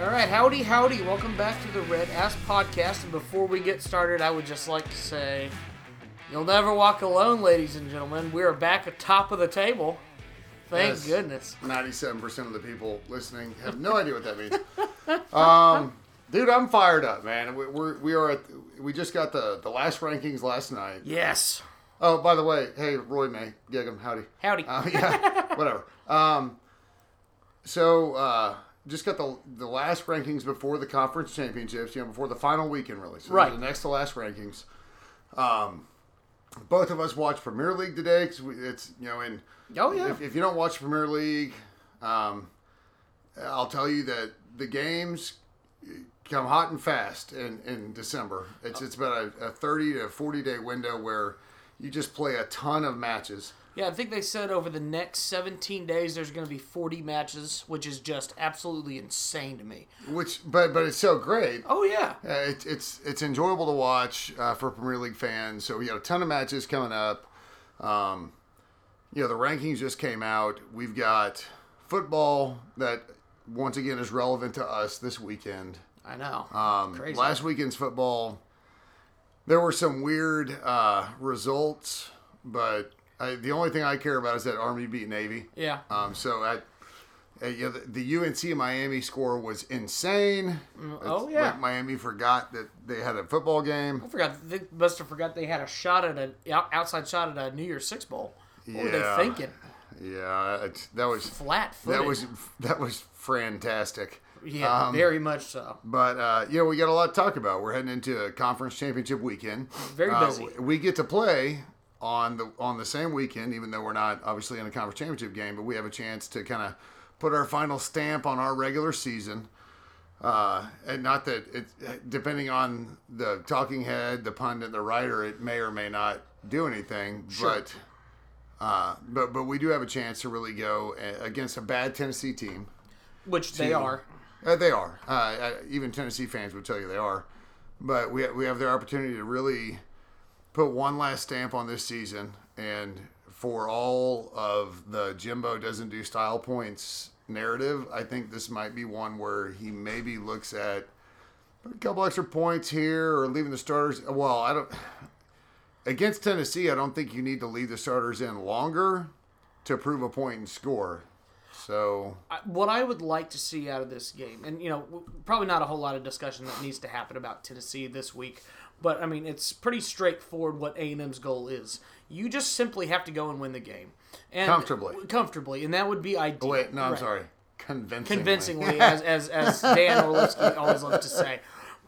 [0.00, 1.02] All right, howdy, howdy.
[1.02, 3.04] Welcome back to the Red Ass Podcast.
[3.04, 5.48] And before we get started, I would just like to say,
[6.32, 8.32] you'll never walk alone, ladies and gentlemen.
[8.32, 9.98] We are back at top of the table.
[10.68, 11.06] Thank Yes.
[11.06, 11.56] goodness.
[11.62, 14.56] Ninety-seven percent of the people listening have no idea what that means.
[15.34, 15.92] Um,
[16.30, 17.54] dude, I'm fired up, man.
[17.54, 18.40] We, we're we are at
[18.80, 21.02] we just got the the last rankings last night.
[21.04, 21.62] Yes.
[22.00, 24.22] Oh, by the way, hey Roy May, Gig 'em, howdy.
[24.42, 24.64] Howdy.
[24.66, 25.84] Uh, yeah, whatever.
[26.08, 26.56] Um,
[27.64, 28.54] so uh,
[28.86, 31.94] just got the the last rankings before the conference championships.
[31.96, 33.20] You know, before the final weekend, really.
[33.20, 33.52] So Right.
[33.52, 34.64] The next to last rankings.
[35.36, 35.86] Um,
[36.68, 39.40] both of us watch Premier League today because it's you know in
[39.76, 40.10] Oh, yeah.
[40.10, 41.52] if, if you don't watch Premier League,
[42.02, 42.48] um,
[43.42, 45.34] I'll tell you that the games
[46.30, 48.46] come hot and fast in, in December.
[48.62, 51.36] It's it's about a, a thirty to forty day window where
[51.80, 53.52] you just play a ton of matches.
[53.76, 57.02] Yeah, I think they said over the next 17 days there's going to be 40
[57.02, 59.88] matches, which is just absolutely insane to me.
[60.08, 61.64] Which, but but it's so great.
[61.66, 62.14] Oh, yeah.
[62.24, 65.64] Uh, it, it's it's enjoyable to watch uh, for Premier League fans.
[65.64, 67.26] So we got a ton of matches coming up.
[67.80, 68.32] Um,
[69.12, 70.60] you know, the rankings just came out.
[70.72, 71.44] We've got
[71.88, 73.02] football that
[73.52, 75.78] once again is relevant to us this weekend.
[76.04, 76.46] I know.
[76.52, 77.18] Um, Crazy.
[77.18, 78.40] last weekend's football,
[79.46, 82.10] there were some weird uh, results,
[82.44, 85.46] but I, the only thing I care about is that Army beat Navy.
[85.54, 85.80] yeah.
[85.90, 86.58] Um, so I,
[87.42, 90.58] uh, you know, the, the UNC Miami score was insane.
[91.02, 91.42] oh, It's yeah.
[91.50, 94.02] like Miami forgot that they had a football game.
[94.04, 94.48] I forgot.
[94.48, 96.34] They must have forgot they had a shot at an
[96.72, 98.34] outside shot at a New Year's Six bowl.
[98.66, 99.16] What were Yeah.
[99.16, 99.50] they thinking?
[100.00, 102.00] Yeah, that was Flat footed.
[102.00, 102.26] that was
[102.60, 104.20] that was fantastic.
[104.44, 105.78] yeah, um, very much so.
[105.84, 107.62] But uh, you know, we got a lot to talk about.
[107.62, 109.72] We're heading into a conference championship weekend.
[109.94, 110.48] Very Uh, busy.
[110.58, 111.60] we get to play
[112.04, 115.34] on the on the same weekend, even though we're not obviously in a conference championship
[115.34, 115.56] game.
[115.56, 116.76] But we have a chance to kind of
[117.18, 119.48] put our final stamp on our regular season.
[120.20, 125.40] Uh, and not that it, depending on the talking head, the pundit, the writer, it
[125.40, 127.24] may or may not do anything.
[127.40, 127.74] But
[128.60, 132.34] uh, but but we do have a chance to really go against a bad Tennessee
[132.34, 132.66] team.
[133.24, 134.04] Which they are.
[134.44, 135.00] Uh, they are.
[135.08, 137.24] Uh, uh, even Tennessee fans would tell you they are.
[137.80, 139.78] But we, we have their opportunity to really
[140.54, 142.32] put one last stamp on this season.
[142.56, 142.98] And
[143.30, 148.86] for all of the Jimbo doesn't do style points narrative, I think this might be
[148.86, 150.86] one where he maybe looks at
[151.70, 154.00] a couple extra points here or leaving the starters.
[154.02, 154.68] Well, I don't.
[155.86, 159.08] Against Tennessee, I don't think you need to leave the starters in longer
[159.64, 161.04] to prove a point and score.
[161.52, 165.46] So What I would like to see out of this game, and you know, probably
[165.46, 168.42] not a whole lot of discussion that needs to happen about Tennessee this week,
[168.82, 171.80] but I mean, it's pretty straightforward what A and M's goal is.
[172.08, 173.92] You just simply have to go and win the game,
[174.32, 174.94] and Comfortably.
[175.06, 176.38] comfortably, and that would be ideal.
[176.42, 176.98] Oh, wait, no, I'm Right.
[177.00, 177.22] sorry.
[177.58, 178.16] Convincingly.
[178.16, 181.40] convincingly, as, as, as Dan Orlovsky always loves to say.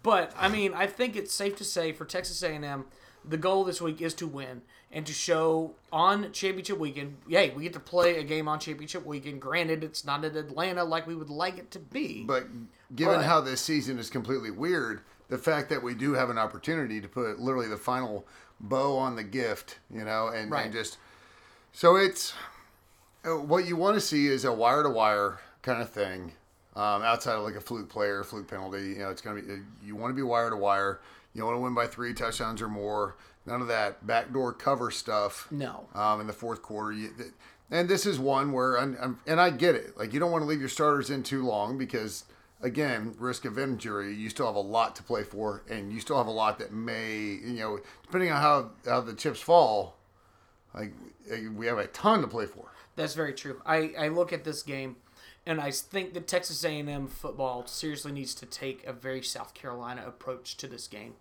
[0.03, 2.87] But I mean, I think it's safe to say for Texas A&M,
[3.25, 7.17] the goal this week is to win and to show on championship weekend.
[7.27, 9.43] Yay, we get to play a game on championship weekend.
[9.43, 12.23] Granted, it's not in Atlanta like we would like it to be.
[12.25, 12.47] But
[12.95, 16.39] given But- how this season is completely weird, the fact that we do have an
[16.39, 18.27] opportunity to put literally the final
[18.61, 20.65] bow on the gift, you know, and, Right.
[20.67, 20.99] and just
[21.73, 22.33] so it's
[23.25, 26.33] uh, what you want to see is a wire to wire kind of thing.
[26.75, 29.97] Um, outside of like a fluke player, fluke penalty, you know, it's gonna be you
[29.97, 31.01] want to be wire to wire.
[31.35, 33.17] You want to win by three touchdowns or more.
[33.47, 35.49] None of that backdoor cover stuff.
[35.51, 35.87] no.
[35.95, 36.93] um, in the fourth quarter.
[36.93, 37.11] You,
[37.71, 39.97] and this is one where, I'm, I'm, and I get it.
[39.99, 42.25] Like you don't want to leave your starters in too long because,
[42.67, 44.15] again, risk of injury.
[44.15, 46.73] You still have a lot to play for, and you still have a lot that
[46.73, 49.97] may, you know, depending on how how the chips fall.
[50.75, 50.93] Like
[51.31, 52.73] eh, we have a ton to play for.
[52.97, 53.61] That's very true.
[53.65, 54.97] I, I look at this game,
[55.47, 60.03] and I think that Texas A&M football seriously needs to take a very South Carolina
[60.07, 61.15] approach to this game,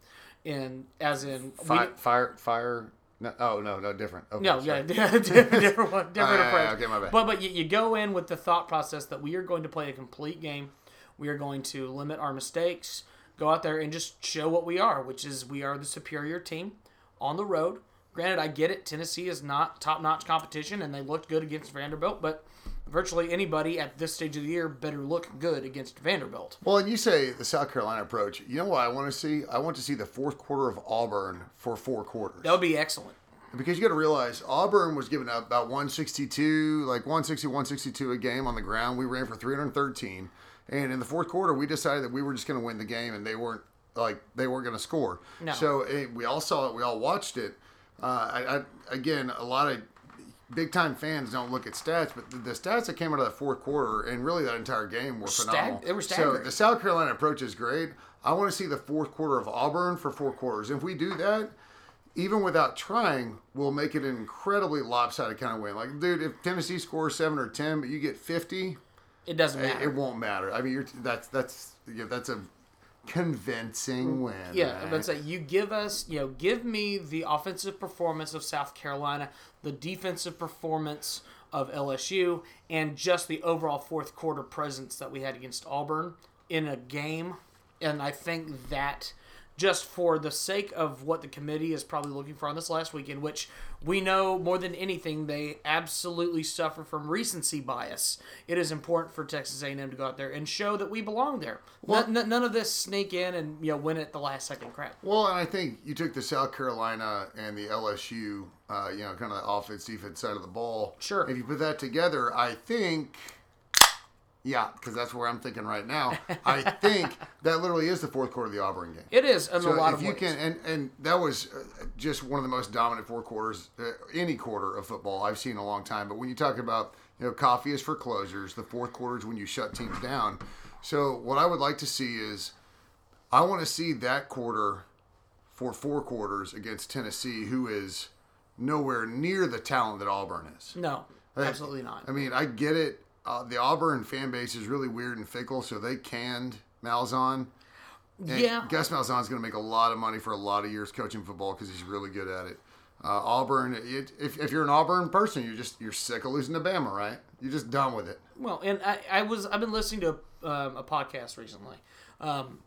[0.46, 2.92] and as in we- Fire, fire, fire.
[3.20, 4.26] No, oh no, no, different.
[4.32, 4.80] Okay, No, sorry.
[4.88, 6.78] yeah, different, different one, different Ah, approach.
[6.78, 7.12] okay, my bad.
[7.12, 9.70] But but you, you go in with the thought process that we are going to
[9.70, 10.72] play a complete game.
[11.18, 13.04] We are going to limit our mistakes.
[13.38, 16.40] Go out there and just show what we are, which is we are the superior
[16.40, 16.74] team
[17.20, 17.80] on the road.
[18.14, 18.86] Granted, I get it.
[18.86, 22.46] Tennessee is not top notch competition, and they looked good against Vanderbilt, but
[22.88, 26.58] virtually anybody at this stage of the year better look good against Vanderbilt.
[26.64, 28.42] Well, and you say the South Carolina approach.
[28.48, 29.44] You know what I want to see?
[29.52, 32.44] I want to see the fourth quarter of Auburn for four quarters.
[32.44, 33.18] That would be excellent.
[33.58, 38.18] Because you got to realize Auburn was giving up about 162, like 160, 162 a
[38.18, 38.98] game on the ground.
[38.98, 40.30] We ran for 313,
[40.70, 42.86] and in the fourth quarter, we decided that we were just going to win the
[42.86, 43.62] game, and they weren't
[43.96, 45.20] like they weren't going to score.
[45.42, 45.54] No.
[45.54, 46.76] So eh, we all saw it.
[46.76, 47.54] We all watched it.
[48.02, 48.62] Uh, I, I,
[48.94, 49.82] again, a lot of
[50.54, 53.26] big time fans don't look at stats, but the, the stats that came out of
[53.26, 55.82] the fourth quarter and really that entire game were Stag- phenomenal.
[55.86, 56.38] they were staggering.
[56.38, 57.92] so the South Carolina approach is great.
[58.24, 60.72] I want to see the fourth quarter of Auburn for four quarters.
[60.72, 61.52] If we do that,
[62.16, 65.76] even without trying, we'll make it an incredibly lopsided kind of win.
[65.76, 68.78] Like, dude, if Tennessee scores seven or ten, but you get fifty,
[69.28, 69.84] It doesn't matter.
[69.84, 70.54] it won't matter.
[70.54, 72.40] I mean, you're that's that's yeah, that's a
[73.08, 74.22] convincing mm-hmm.
[74.22, 74.36] win.
[74.54, 74.90] Yeah, right?
[74.90, 79.30] but say you give us, you know, give me the offensive performance of South Carolina,
[79.64, 85.36] the defensive performance of LSU, and just the overall fourth quarter presence that we had
[85.36, 86.14] against Auburn
[86.50, 87.36] in a game.
[87.82, 89.14] And I think that
[89.58, 92.94] just for the sake of what the committee is probably looking for on this last
[92.94, 93.50] weekend, which
[93.86, 98.18] we know more than anything they absolutely suffer from recency bias.
[98.48, 101.40] It is important for Texas A&M to go out there and show that we belong
[101.40, 101.62] there.
[101.88, 104.96] None- none of this sneak in and you know win it the last second crap.
[105.04, 109.14] Well, and I think you took the South Carolina and the LSU, uh, you know,
[109.14, 110.96] kind of the offense defense side of the ball.
[111.00, 111.30] Sure.
[111.30, 113.16] If you put that together, I think,
[114.46, 116.18] yeah, because that's where I'm thinking right now.
[116.46, 119.04] I think that literally is the fourth quarter of the Auburn game.
[119.12, 120.20] It is in So a lot if of you ways.
[120.20, 123.84] can, and and that was uh, just one of the most dominant four quarters, uh,
[124.14, 126.08] any quarter of football I've seen in a long time.
[126.08, 128.54] But when you talk about, you know, coffee is for closers.
[128.54, 130.38] The fourth quarter is when you shut teams down.
[130.82, 132.52] So what I would like to see is,
[133.32, 134.84] I want to see that quarter
[135.52, 138.10] for four quarters against Tennessee, who is
[138.58, 140.76] nowhere near the talent that Auburn is.
[140.76, 141.06] no,
[141.36, 142.04] absolutely not.
[142.08, 143.02] I mean, I get it.
[143.26, 147.48] Uh, the Auburn fan base is really weird and fickle, so they canned Malzahn.
[148.20, 150.72] And yeah, Gus Malzahn's going to make a lot of money for a lot of
[150.72, 152.60] years coaching football because he's really good at it.
[153.04, 156.54] Uh, Auburn, it, if, if you're an Auburn person, you're just you're sick of losing
[156.54, 157.18] to Bama, right?
[157.42, 158.20] You're just done with it.
[158.38, 160.10] well, and I, I was I've been listening to
[160.44, 161.76] um, a podcast recently.
[162.22, 162.60] Um,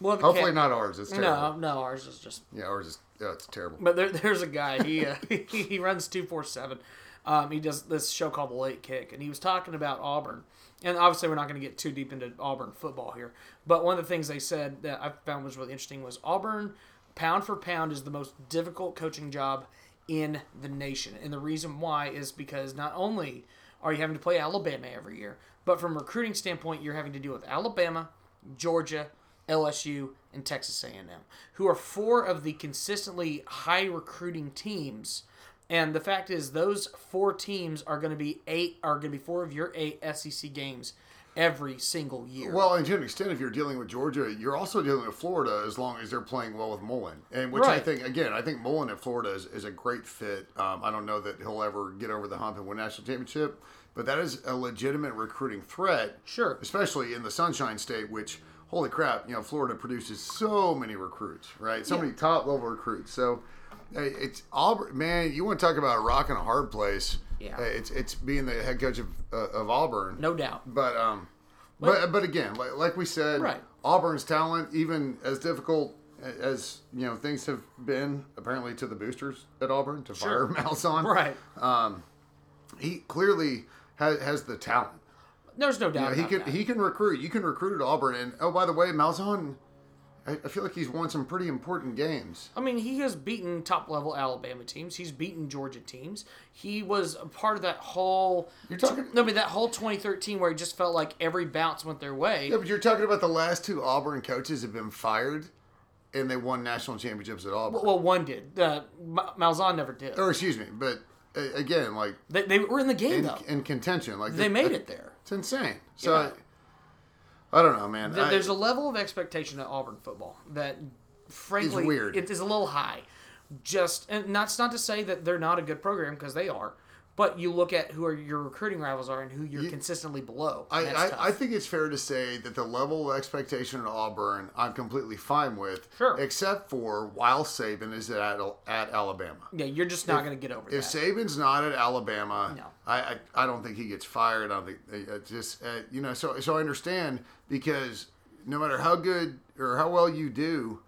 [0.00, 0.98] well, Hopefully cat- not ours.
[0.98, 1.58] It's terrible.
[1.58, 3.78] No, no, ours is just Yeah, ours is yeah, it's terrible.
[3.80, 4.82] But there, there's a guy.
[4.82, 5.16] He uh,
[5.48, 6.78] he runs two four seven.
[7.26, 10.44] Um, he does this show called The Late Kick, and he was talking about Auburn.
[10.82, 13.32] And obviously, we're not going to get too deep into Auburn football here.
[13.66, 16.74] But one of the things they said that I found was really interesting was Auburn,
[17.14, 19.66] pound for pound, is the most difficult coaching job
[20.08, 21.14] in the nation.
[21.22, 23.44] And the reason why is because not only
[23.82, 27.18] are you having to play Alabama every year, but from recruiting standpoint, you're having to
[27.18, 28.10] deal with Alabama,
[28.56, 29.06] Georgia,
[29.48, 31.08] LSU, and Texas A&M,
[31.54, 35.24] who are four of the consistently high recruiting teams.
[35.70, 39.18] And the fact is, those four teams are going to be eight are going to
[39.18, 40.92] be four of your eight SEC games
[41.36, 42.52] every single year.
[42.52, 45.64] Well, and to an extent, if you're dealing with Georgia, you're also dealing with Florida
[45.66, 47.16] as long as they're playing well with Mullen.
[47.32, 50.46] And which I think, again, I think Mullen at Florida is, is a great fit.
[50.56, 53.60] Um, I don't know that he'll ever get over the hump and win national championship,
[53.94, 56.18] but that is a legitimate recruiting threat.
[56.24, 56.58] Sure.
[56.62, 58.38] Especially in the Sunshine State, which,
[58.68, 61.84] holy crap, you know, Florida produces so many recruits, right?
[61.84, 62.02] So Yeah.
[62.02, 63.12] many top level recruits.
[63.12, 63.42] So
[63.92, 65.32] it's Auburn, man.
[65.32, 67.18] You want to talk about a rock and a hard place?
[67.40, 67.58] Yeah.
[67.60, 70.16] It's it's being the head coach of uh, of Auburn.
[70.20, 70.62] no doubt.
[70.66, 71.28] But um,
[71.80, 73.60] but but again, like, like we said, Right.
[73.84, 75.94] Auburn's talent, even as difficult
[76.40, 80.48] as you know things have been apparently to the boosters at Auburn to Sure.
[80.54, 81.36] fire Malzahn, Right.
[81.60, 82.02] Um,
[82.80, 83.64] he clearly
[83.96, 84.92] has, has the talent.
[85.56, 86.14] There's no doubt.
[86.14, 86.48] he about can that.
[86.48, 87.20] he can recruit.
[87.20, 89.56] You can recruit at Auburn, and oh by the way, Malzahn,
[90.26, 92.48] I, I feel like he's won some pretty important games.
[92.56, 94.96] I mean, he has beaten top level Alabama teams.
[94.96, 96.24] He's beaten Georgia teams.
[96.52, 98.50] He was a part of that whole.
[98.70, 101.84] You're talking- No, I mean, that whole 2013 where it just felt like every bounce
[101.84, 102.48] went their way.
[102.50, 105.46] Yeah, but you're talking about the last two Auburn coaches have been fired,
[106.14, 107.82] and they won national championships at Auburn.
[107.84, 108.58] Well, one did.
[108.58, 108.82] Uh,
[109.38, 110.18] Malzahn never did.
[110.18, 111.00] or excuse me, but
[111.36, 113.38] uh, again, like They, they were in the game in, though.
[113.46, 115.12] in contention, like They made it there.
[115.22, 115.76] It's insane.
[115.96, 116.30] So Yeah.
[117.54, 118.18] I, don't know, man.
[118.18, 120.76] I- There's a level of expectation at Auburn football that,
[121.28, 122.16] frankly, weird.
[122.16, 123.00] It is a little high.
[123.62, 126.74] Just and that's not to say that they're not a good program because they are.
[127.16, 130.66] But you look at who are your recruiting rivals are and who you're consistently below.
[130.68, 131.28] I, I.
[131.28, 135.16] I think it's fair to say that the level of expectation at Auburn, I'm completely
[135.16, 136.18] fine with, Sure.
[136.18, 139.36] except for while Saban is at at Alabama.
[139.52, 140.98] yeah, you're just not going to get over If that.
[140.98, 142.64] Saban's not at Alabama, No.
[142.84, 144.50] I, I I don't think he gets fired.
[144.50, 146.14] I don't think uh, just uh, you know.
[146.14, 148.06] So so I understand because
[148.44, 150.80] no matter how good or how well you do,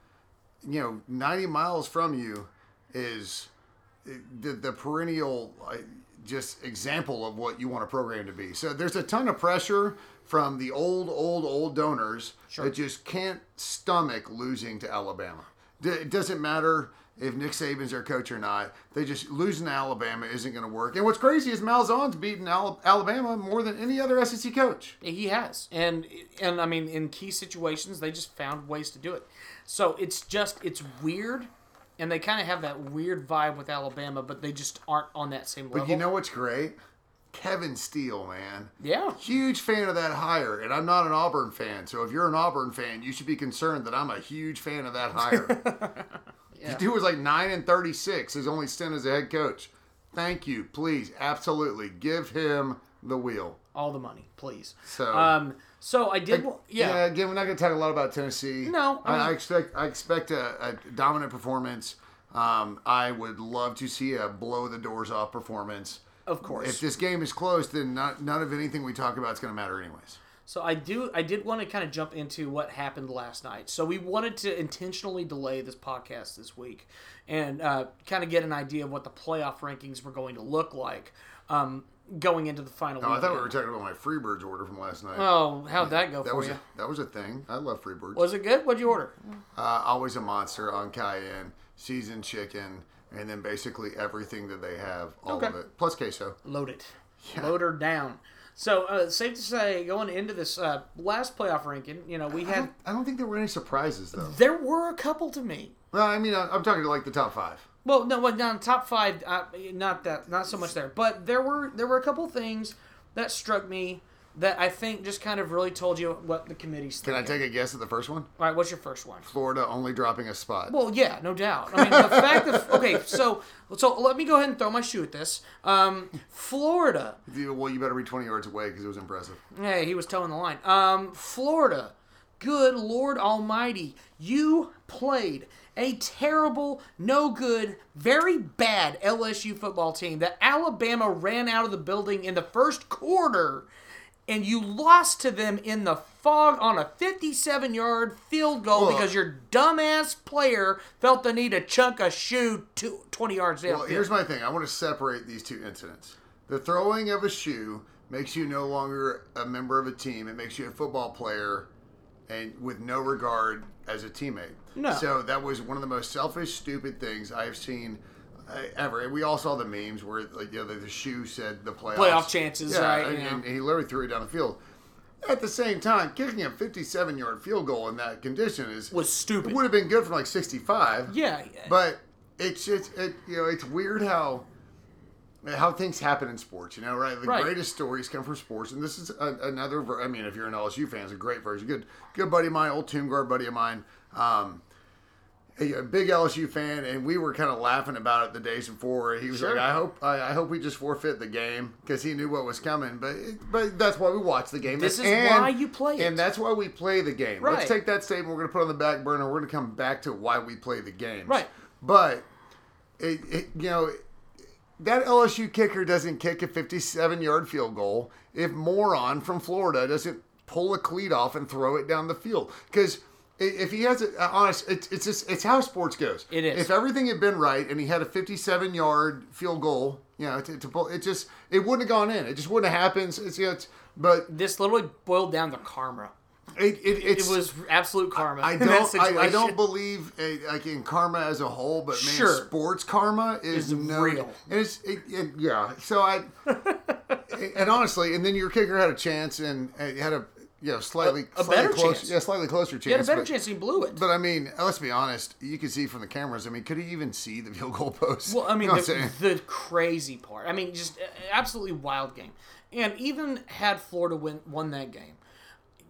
[0.69, 2.49] you know, 90 miles from you
[2.93, 3.49] is
[4.05, 5.77] the, the perennial uh,
[6.27, 8.53] just example of what you want a program to be.
[8.53, 13.41] So there's a ton of pressure from the old, old, old donors that just can't
[13.57, 15.45] stomach losing to Alabama.
[15.83, 18.75] It doesn't matter if Nick Saban's their coach or not.
[18.95, 20.97] They just losing to Alabama isn't going to work.
[20.97, 24.97] And what's crazy is Malzahn's beaten Alabama more than any other SEC coach.
[25.01, 26.07] He has, and
[26.41, 29.27] and I mean, in key situations, they just found ways to do it.
[29.65, 31.47] So it's just it's weird
[31.99, 35.31] and they kind of have that weird vibe with Alabama, but they just aren't on
[35.31, 35.81] that same level.
[35.81, 36.75] But you know what's great?
[37.33, 38.71] Kevin Steele, man.
[38.83, 41.87] yeah, Huge fan of that hire, and I'm not an Auburn fan.
[41.87, 44.87] So if you're an Auburn fan, you should be concerned that I'm a huge fan
[44.87, 46.07] of that hire.
[46.59, 46.73] Yeah.
[46.73, 48.33] The dude was like nine and thirty-six.
[48.33, 49.69] His only stint as a head coach.
[50.15, 53.57] Thank you, please, absolutely give him the wheel.
[53.75, 54.75] all the money, please.
[54.85, 56.43] So- um, so I did.
[56.45, 58.67] wa- yeah, Again, we're not going to talk a lot about Tennessee.
[58.69, 61.97] No, I I, I expect I expect a, a dominant performance.
[62.35, 66.01] Um, I would love to see a blow the doors off performance.
[66.27, 66.69] of course.
[66.69, 69.53] If this game is close, then not, none of anything we talk about is going
[69.53, 70.19] to matter anyways.
[70.45, 73.69] So I do I did want to kind of jump into what happened last night.
[73.71, 76.89] So we wanted to intentionally delay this podcast this week
[77.29, 80.43] and uh, kind of get an idea of what the playoff rankings were going to
[80.43, 81.13] look like
[81.49, 81.85] um,
[82.19, 83.03] going into the final.
[83.05, 85.17] Oh, I thought we were talking about my Freebirds order from last night.
[85.19, 86.55] Oh, how'd that go that for was you?
[86.55, 87.45] a, that was a thing.
[87.49, 88.15] I love Freebirds.
[88.15, 88.65] Was it good?
[88.65, 89.13] What'd you order?
[89.59, 92.83] Uh, always a monster on cayenne, seasoned chicken,
[93.17, 95.47] and then basically everything that they have, all Okay.
[95.49, 96.35] of it, plus queso.
[96.45, 96.87] Load it.
[97.43, 98.19] Load her down.
[98.55, 102.43] So uh, safe to say, going into this uh, last playoff ranking, you know, we
[102.47, 104.29] I had don't, I don't think there were any surprises though.
[104.39, 105.73] there were a couple to me.
[105.93, 107.59] Well, I mean, I'm talking to like the top five.
[107.87, 111.41] Well, no, well, not top five, uh, not that, not so much there, but there
[111.41, 112.75] were there were a couple things
[113.15, 114.03] that struck me
[114.39, 117.35] that I think just kind of really told you what the committee's Can thinking.
[117.35, 118.27] I take a guess at the first one?
[118.39, 119.23] All right, what's your first one?
[119.23, 120.73] Florida only dropping a spot.
[120.73, 121.71] Well, yeah, no doubt.
[121.73, 123.43] I mean, the fact that okay, so
[123.77, 125.43] so let me go ahead and throw my shoe at this.
[125.65, 129.37] Um, Florida, well, you better be 20 yards away because it was impressive.
[129.61, 130.59] Hey, he was towing the line.
[130.65, 131.93] Um, Florida.
[132.39, 133.95] Good Lord Almighty.
[134.19, 141.65] You played a terrible, no good, very bad LSU football team that Alabama ran out
[141.65, 143.65] of the building in the first quarter,
[144.29, 148.93] and you lost to them in the fog on a 57 yard field goal Well-
[148.93, 153.79] because your dumbass player felt the need to chunk a shoe to 20 yards down.
[153.79, 154.43] Well, here's my thing.
[154.43, 156.17] I want to separate these two incidents.
[156.49, 160.29] The throwing of a shoe makes you no longer a member of a team.
[160.29, 161.67] It makes you a football player,
[162.29, 164.53] and with no regard as a teammate.
[164.75, 164.93] No.
[164.93, 167.99] So that was one of the most selfish, stupid things I've seen
[168.49, 169.03] uh, ever.
[169.03, 171.73] And we all saw the memes where, like, you know, the, the shoe said the
[171.73, 171.97] playoffs.
[171.97, 174.59] Playoff chances, yeah, right, And, and he literally threw it down the field.
[175.29, 179.13] At the same time, kicking a 57 yard field goal in that condition is was
[179.13, 179.51] stupid.
[179.51, 181.17] it would have been good from like 65.
[181.53, 181.65] yeah.
[181.69, 181.99] But
[182.39, 184.45] it's just it you know it's weird how
[185.49, 186.77] how things happen in sports.
[186.77, 187.21] You know, right?
[187.21, 187.43] The Right.
[187.45, 189.81] greatest stories come from sports, and this is a, another.
[189.83, 191.67] ver- I mean, if you're an LSU fan, it's a great version.
[191.67, 193.85] Good, good buddy of mine, old tomb guard buddy of mine.
[194.15, 194.63] Um,
[195.59, 198.69] a, a big LSU fan, and we were kind of laughing about it the days
[198.69, 199.15] before.
[199.15, 199.51] He was Sure.
[199.57, 202.45] like, "I hope, I, I hope we just forfeit the game because he knew what
[202.45, 204.81] was coming." But, it, but that's why we watch the game.
[204.81, 206.01] This is And- why you play it.
[206.03, 207.43] and that's why we play the game.
[207.43, 207.55] Right.
[207.59, 208.29] Let's take that statement.
[208.29, 209.25] We're going to put it on the back burner.
[209.33, 211.27] We're going to come back to why we play the game.
[211.27, 211.49] Right.
[211.83, 212.23] But
[212.99, 213.91] it, it, you know,
[214.81, 220.23] that LSU kicker doesn't kick a 57 yard field goal if moron from Florida doesn't
[220.47, 222.53] pull a cleat off and throw it down the field.
[222.67, 223.01] Because
[223.39, 226.27] if he has a uh, honest, it's, it's just it's how sports goes.
[226.31, 226.61] It is.
[226.61, 230.41] If everything had been right and he had a 57 yard field goal, you know,
[230.41, 232.27] to, to pull, it just it wouldn't have gone in.
[232.27, 233.09] It just wouldn't have happened.
[233.09, 236.11] It's, know, it's, but this literally boiled down to karma.
[236.59, 238.43] It, it, It was absolute karma.
[238.43, 239.01] I that don't.
[239.01, 240.13] I, I don't believe
[240.49, 242.45] like in karma as a whole, but man, Sure.
[242.47, 244.31] sports karma is Is no, real.
[244.51, 245.01] And it's it,
[245.39, 245.73] yeah.
[245.79, 246.23] So I
[247.57, 250.25] and honestly, and then your kicker had a chance and had a
[250.63, 252.11] you know slightly A- a slightly better close, chance.
[252.11, 252.85] yeah, slightly closer chance.
[252.85, 253.45] He had a better but, chance.
[253.45, 253.97] He blew it.
[254.01, 255.35] But I mean, let's be honest.
[255.41, 256.47] You can see from the cameras.
[256.47, 258.35] I mean, could he even see the field goal post?
[258.35, 260.49] Well, I mean, you know the, the crazy part.
[260.49, 260.99] I mean, just
[261.31, 262.33] absolutely wild game.
[262.73, 265.15] And even had Florida win won that game,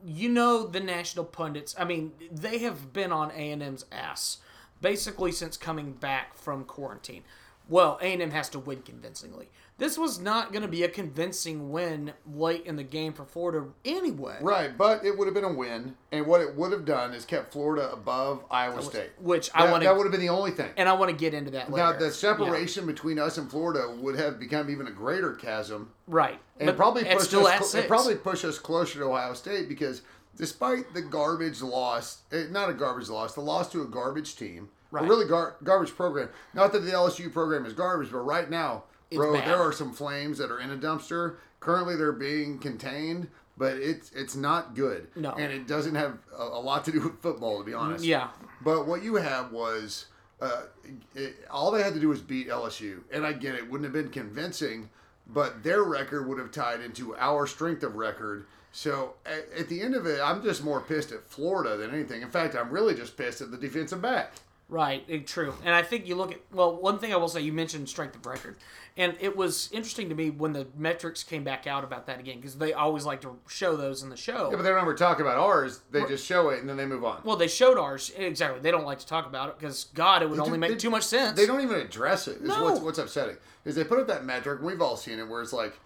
[0.05, 1.75] you know the national pundits.
[1.79, 4.38] I mean, they have been on A and M's ass
[4.81, 7.23] basically since coming back from quarantine.
[7.69, 9.49] Well, A and M has to win convincingly.
[9.78, 13.66] This was not going to be a convincing win late in the game for Florida
[13.85, 14.38] anyway.
[14.40, 17.26] Right, but it would have been a win, and what it would have done is
[17.26, 19.11] kept Florida above Iowa State.
[19.21, 20.71] Which I want that would have been the only thing.
[20.78, 21.92] and I want to get into that later.
[21.92, 26.40] Now the separation between us and Florida would have become even a greater chasm, right?
[26.59, 27.52] and But probably it's push still us.
[27.61, 27.85] at six.
[27.85, 30.00] It probably push us closer to Ohio State because
[30.38, 34.71] despite the garbage loss, eh, not a garbage loss, the loss to a garbage team,
[34.90, 35.04] Right.
[35.04, 36.30] a really gar- garbage program.
[36.54, 39.49] Not that the LSU program is garbage, but right now, bro, bad.
[39.49, 41.37] there are some flames that are in a dumpster.
[41.61, 43.29] Currently, they're being contained.
[43.59, 45.31] But it's it's not good, No.
[45.33, 48.05] and it doesn't have a, a lot to do with football, to be honest.
[48.05, 48.29] Yeah.
[48.63, 50.07] But what you had was
[50.43, 50.65] uh,
[51.15, 53.95] it, all they had to do was beat LSU, and I get it wouldn't have
[53.95, 54.91] been convincing,
[55.27, 58.45] but their record would have tied into our strength of record.
[58.73, 62.21] So at, at the end of it, I'm just more pissed at Florida than anything.
[62.21, 64.35] In fact, I'm really just pissed at the defensive back.
[64.68, 65.54] Right, eh, true.
[65.64, 68.16] And I think you look at well, one thing I will say, you mentioned strength
[68.16, 68.56] of record,
[68.96, 72.37] and it was interesting to me when the metrics came back out about that again
[72.38, 74.50] because they always like to show those in the show.
[74.50, 75.82] Yeah, but they don't ever talk about ours.
[75.92, 77.20] They just show it and then they move on.
[77.23, 78.58] well, they showed ours exactly.
[78.61, 80.76] They don't like to talk about it because God, it would only do- make they-
[80.76, 81.38] too much sense.
[81.38, 82.38] They don't even address it.
[82.38, 82.64] Is No.
[82.64, 84.61] what's, what's upsetting is they put up that metric.
[84.62, 85.78] We've all seen it where it's like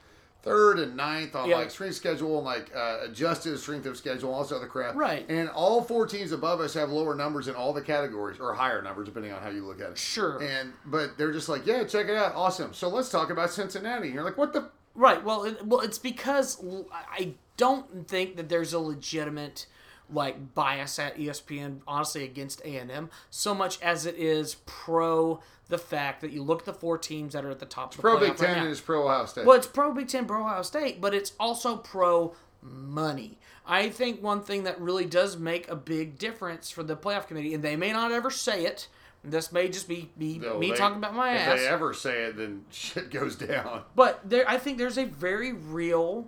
[0.43, 1.57] third and ninth on Yeah.
[1.57, 4.95] like strength schedule and like uh, adjusted strength of schedule, all this other crap.
[4.95, 5.25] Right.
[5.29, 8.81] And all four teams above us have lower numbers in all the categories or higher
[8.83, 9.99] numbers depending on how you look at it.
[9.99, 10.43] Sure.
[10.43, 12.73] And but they're just like, yeah, check it out, awesome.
[12.75, 14.07] So let's talk about Cincinnati.
[14.07, 14.71] And you're like, what the?
[14.95, 15.23] Right.
[15.23, 19.67] Well, it, well, it's because I don't think that there's a legitimate
[20.13, 25.41] like bias at ESPN, honestly, against A and M so much as it is pro
[25.69, 27.91] the fact that you look at the four teams that are at the top.
[27.93, 28.63] Of the Pro Big Ten now.
[28.63, 29.47] and it's pro Ohio State.
[29.47, 33.39] Well, it's pro Big Ten, pro Ohio State, but it's also pro money.
[33.67, 37.55] I think one thing that really does make a big difference for the playoff committee,
[37.55, 38.89] and they may not ever say it.
[39.23, 41.55] This may just be me, No, me they- talking about my if ass.
[41.55, 43.83] If they ever say it, then shit goes down.
[43.95, 46.27] But there, I think there's a very real,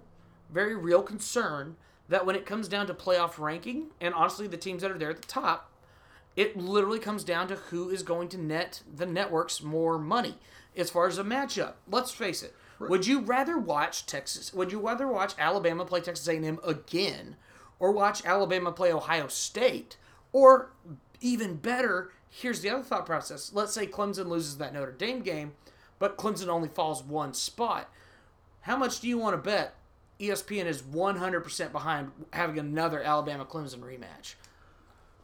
[0.52, 1.76] very real concern
[2.12, 5.08] that when it comes down to playoff ranking, and honestly, the teams that are there
[5.08, 5.70] at the top,
[6.36, 10.34] it literally comes down to who is going to net the networks more money
[10.76, 11.72] as far as a matchup.
[11.90, 12.54] Let's face it.
[12.78, 14.52] Would you rather watch Texas?
[14.52, 17.36] Would you rather watch Alabama play Texas A&M again,
[17.78, 19.96] or watch Alabama play Ohio State,
[20.32, 20.70] or
[21.22, 22.12] even better?
[22.28, 23.52] Here's the other thought process.
[23.54, 25.52] Let's say Clemson loses that Notre Dame game,
[25.98, 27.88] but Clemson only falls one spot.
[28.62, 29.76] How much do you want to bet
[30.26, 34.34] ESPN is 100% behind having another Alabama Clemson rematch?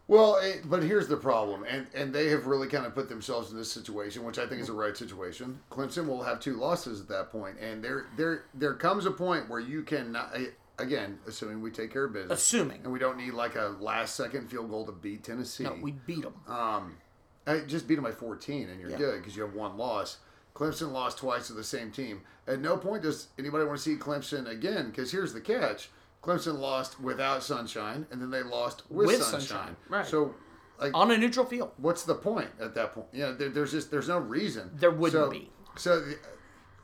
[0.09, 3.50] Well, it, but here's the problem, and and they have really kind of put themselves
[3.50, 5.61] in this situation, which I think is the right situation.
[5.71, 9.50] Clemson will have two losses at that point, and there there there comes a point
[9.50, 10.47] where you can eh,
[10.78, 12.81] again, assuming we take care of business, Assuming.
[12.85, 15.65] and we don't need like a last second field goal to beat Tennessee.
[15.65, 16.34] No, we beat them.
[16.47, 16.97] Um,
[17.47, 18.97] I just beat them by 14, and you're Yeah.
[18.97, 20.17] good because you have one loss.
[20.58, 22.23] Clemson lost twice to the same team.
[22.49, 25.90] At no point does anybody want to see Clemson again because here's the catch:
[26.23, 29.40] Clemson lost without Sunshine, and then they lost with, With Sunshine.
[29.40, 30.06] Sunshine, right.
[30.06, 30.34] So,
[30.80, 31.71] like, On a neutral field.
[31.76, 33.06] what's the point at that point?
[33.12, 34.71] Yeah, there, there's just there's no reason.
[34.75, 35.50] There wouldn't so, be.
[35.76, 36.18] So, the,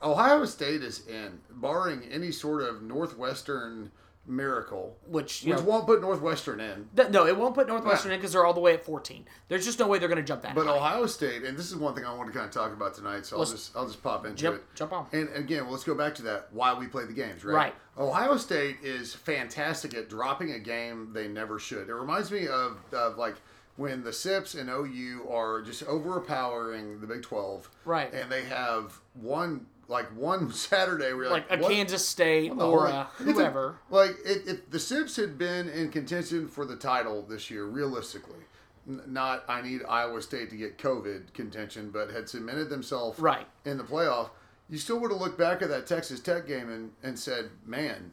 [0.02, 3.90] Ohio State is in, barring any sort of Northwestern
[4.26, 6.88] miracle, Which, which know, won't put Northwestern in.
[6.96, 9.24] th- no, it won't put Northwestern in because they're all the way at 14.
[9.48, 10.74] There's just no way they're going to jump that But high.
[10.76, 13.26] Ohio State, and this is one thing I want to kind of talk about tonight,
[13.26, 14.64] so I'll just I'll just pop into jump, it.
[14.74, 15.06] jump on.
[15.12, 17.54] And again, well, let's go back to that why we play the games, right?
[17.54, 17.74] Right.
[17.98, 21.88] Ohio State is fantastic at dropping a game they never should.
[21.88, 23.36] It reminds me of, of like
[23.76, 28.12] when the Sips and OU are just overpowering the Big Twelve, Right.
[28.12, 31.72] And they have one like one Saturday where you're like like, a what?
[31.72, 33.76] Kansas State or like, a- whoever.
[33.90, 38.40] like if, if the Sips had been in contention for the title this year, realistically,
[38.88, 43.46] n- not I need Iowa State to get COVID contention, but had cemented themselves Right.
[43.64, 44.30] in the playoff,
[44.70, 48.12] you still would have looked back at that Texas Tech game and, and said, man,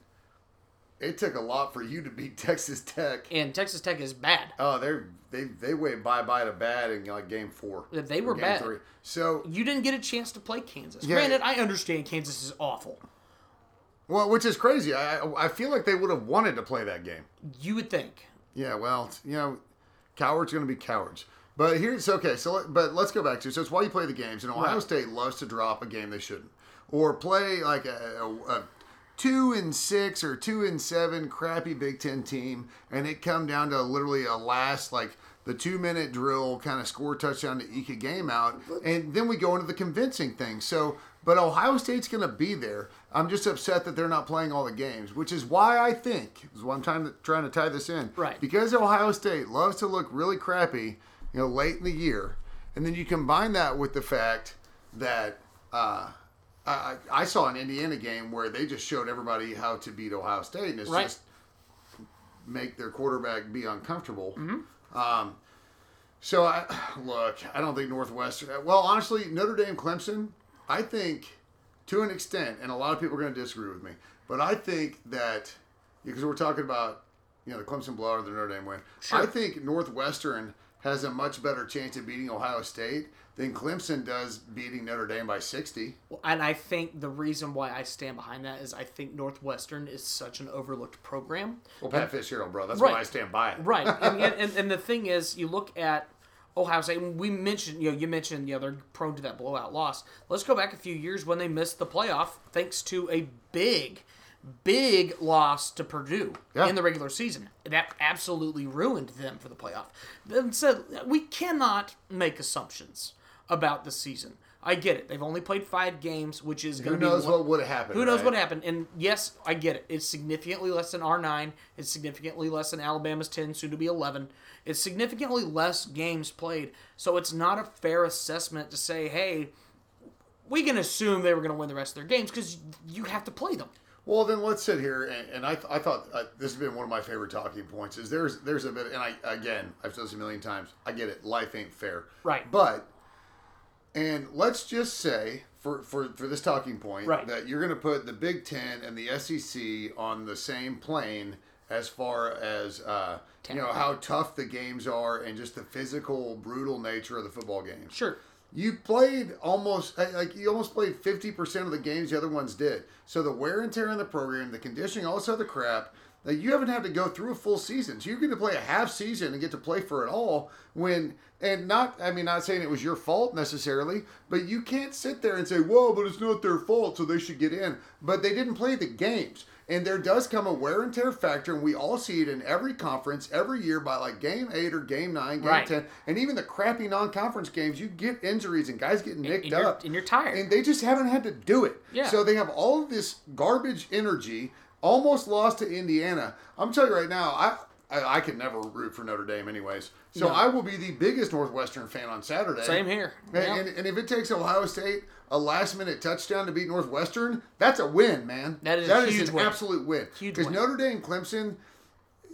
[1.01, 3.25] it took a lot for you to beat Texas Tech.
[3.31, 4.53] and Texas Tech is bad.
[4.59, 7.85] Oh, they're they they went bye bye to bad in like game four.
[7.91, 8.61] They were Game bad.
[8.61, 8.77] Three.
[9.01, 11.03] So You didn't get a chance to play Kansas.
[11.03, 11.15] Yeah.
[11.15, 12.99] Granted, I understand Kansas is awful.
[14.07, 14.93] well, which is crazy.
[14.93, 17.23] I I I feel like they would have wanted to play that game.
[17.61, 18.27] You would think.
[18.53, 19.57] Yeah, well, you know,
[20.17, 21.25] cowards going to be cowards.
[21.57, 22.35] But here's okay.
[22.35, 24.43] So, but let's go back to so it's why you play the games.
[24.43, 24.81] And Ohio Right.
[24.83, 26.51] State loves to drop a game they shouldn't,
[26.91, 28.63] or play like a, a, a
[29.21, 33.69] two and six or two and seven crappy Big Ten team, and it come down
[33.69, 35.11] to literally a last like
[35.45, 39.27] the two minute drill, kind of score touchdown to eke a game out, and then
[39.27, 40.59] we go into the convincing thing.
[40.59, 40.97] So.
[41.23, 42.89] But Ohio State's going to be there.
[43.13, 46.49] I'm just upset that they're not playing all the games, which is why I think
[46.55, 48.11] is why I'm trying to trying to tie this in.
[48.15, 48.41] Right.
[48.41, 50.97] Because Ohio State loves to look really crappy,
[51.31, 52.37] you know, late in the year,
[52.75, 54.55] and then you combine that with the fact
[54.93, 55.37] that
[55.71, 56.09] uh,
[56.65, 60.43] I, I saw an Indiana game where they just showed everybody how to beat Ohio
[60.43, 61.03] State, and it's Right.
[61.03, 61.19] just
[62.45, 64.33] make their quarterback be uncomfortable.
[64.37, 64.97] Mm-hmm.
[64.97, 65.35] Um,
[66.19, 66.65] so I
[67.03, 68.63] look, I don't think Northwestern.
[68.65, 70.29] Well, honestly, Notre Dame, Clemson,
[70.69, 71.37] I think
[71.87, 73.91] to an extent, and a lot of people are going to disagree with me,
[74.27, 75.51] but I think that
[76.05, 77.03] because we're talking about
[77.45, 79.19] you know the Clemson blowout or the Notre Dame win, Sure.
[79.21, 84.37] I think Northwestern has a much better chance of beating Ohio State than Clemson does
[84.39, 85.95] beating Notre Dame by sixty.
[86.23, 90.03] And I think the reason why I stand behind that is I think Northwestern is
[90.03, 91.61] such an overlooked program.
[91.81, 92.93] Well, Pat Fitzgerald, bro, that's Right.
[92.93, 93.59] why I stand by it.
[93.61, 93.87] Right.
[93.87, 96.09] and, and, and, and the thing is, you look at
[96.57, 99.37] Ohio State, and we mentioned, you know, you mentioned, you know, they're prone to that
[99.37, 100.03] blowout loss.
[100.27, 104.01] Let's go back a few years when they missed the playoff thanks to a big,
[104.63, 106.67] big loss to Purdue Yeah.
[106.67, 107.49] in the regular season.
[107.63, 109.87] That absolutely ruined them for the playoff.
[110.25, 113.13] Then said we cannot make assumptions
[113.49, 114.37] about the season.
[114.63, 115.09] I get it.
[115.09, 117.67] They've only played five games, which is Who going to be knows what would have
[117.69, 117.95] happened?
[117.95, 118.25] who knows right?
[118.25, 118.63] what happened?
[118.63, 119.85] And yes, I get it.
[119.89, 121.53] It's significantly less than R nine.
[121.77, 124.29] It's significantly less than Alabama's ten, soon to be eleven.
[124.63, 126.73] It's significantly less games played.
[126.95, 129.49] So it's not a fair assessment to say, hey,
[130.47, 133.05] we can assume they were going to win the rest of their games because you
[133.05, 133.69] have to play them.
[134.05, 136.73] Well, then let's sit here, and, and I, th- I thought uh, this has been
[136.73, 137.97] one of my favorite talking points.
[137.99, 140.69] Is there's there's a bit, and I again I've said this a million times.
[140.85, 142.49] I get it, life ain't fair, Right.
[142.51, 142.87] But,
[143.93, 147.27] and let's just say for for for this talking point Right.
[147.27, 151.35] that you're going to put the Big Ten and the SEC on the same plane
[151.69, 156.35] as far as uh, you know how tough the games are and just the physical,
[156.35, 157.93] brutal nature of the football games.
[157.93, 158.17] Sure.
[158.53, 162.53] You played almost like you almost played fifty percent of the games the other ones
[162.53, 162.83] did.
[163.05, 165.93] So the wear and tear in the program, the conditioning, all this other crap.
[166.23, 168.55] That you haven't had to go through a full season, so you're going to play
[168.55, 170.51] a half season and get to play for it all.
[170.73, 174.93] When and not, I mean, not saying it was your fault necessarily, but you can't
[174.93, 177.77] sit there and say, "Whoa, but it's not their fault, so they should get in."
[178.03, 181.53] But they didn't play the games, and there does come a wear and tear factor,
[181.53, 184.79] and we all see it in every conference every year by like game eight or
[184.81, 185.65] game nine, game Right.
[185.67, 187.79] ten, and even the crappy non-conference games.
[187.79, 190.37] You get injuries and guys getting nicked and you're- up, and you're tired.
[190.37, 191.81] and they just haven't had to do it.
[191.93, 192.07] Yeah.
[192.09, 194.51] So they have all of this garbage energy.
[194.81, 196.33] Almost lost to Indiana.
[196.57, 197.57] I'm telling you right now, I
[197.91, 199.91] I, I could never root for Notre Dame, anyways.
[200.13, 200.33] So No.
[200.33, 202.63] I will be the biggest Northwestern fan on Saturday.
[202.63, 203.11] Same here.
[203.33, 203.55] And, Yeah.
[203.57, 207.79] and, and if it takes Ohio State a last minute touchdown to beat Northwestern, that's
[207.79, 208.59] a win, man.
[208.61, 209.45] That is an win.
[209.45, 210.07] absolute win.
[210.19, 210.49] Because.
[210.49, 211.55] Notre Dame, Clemson,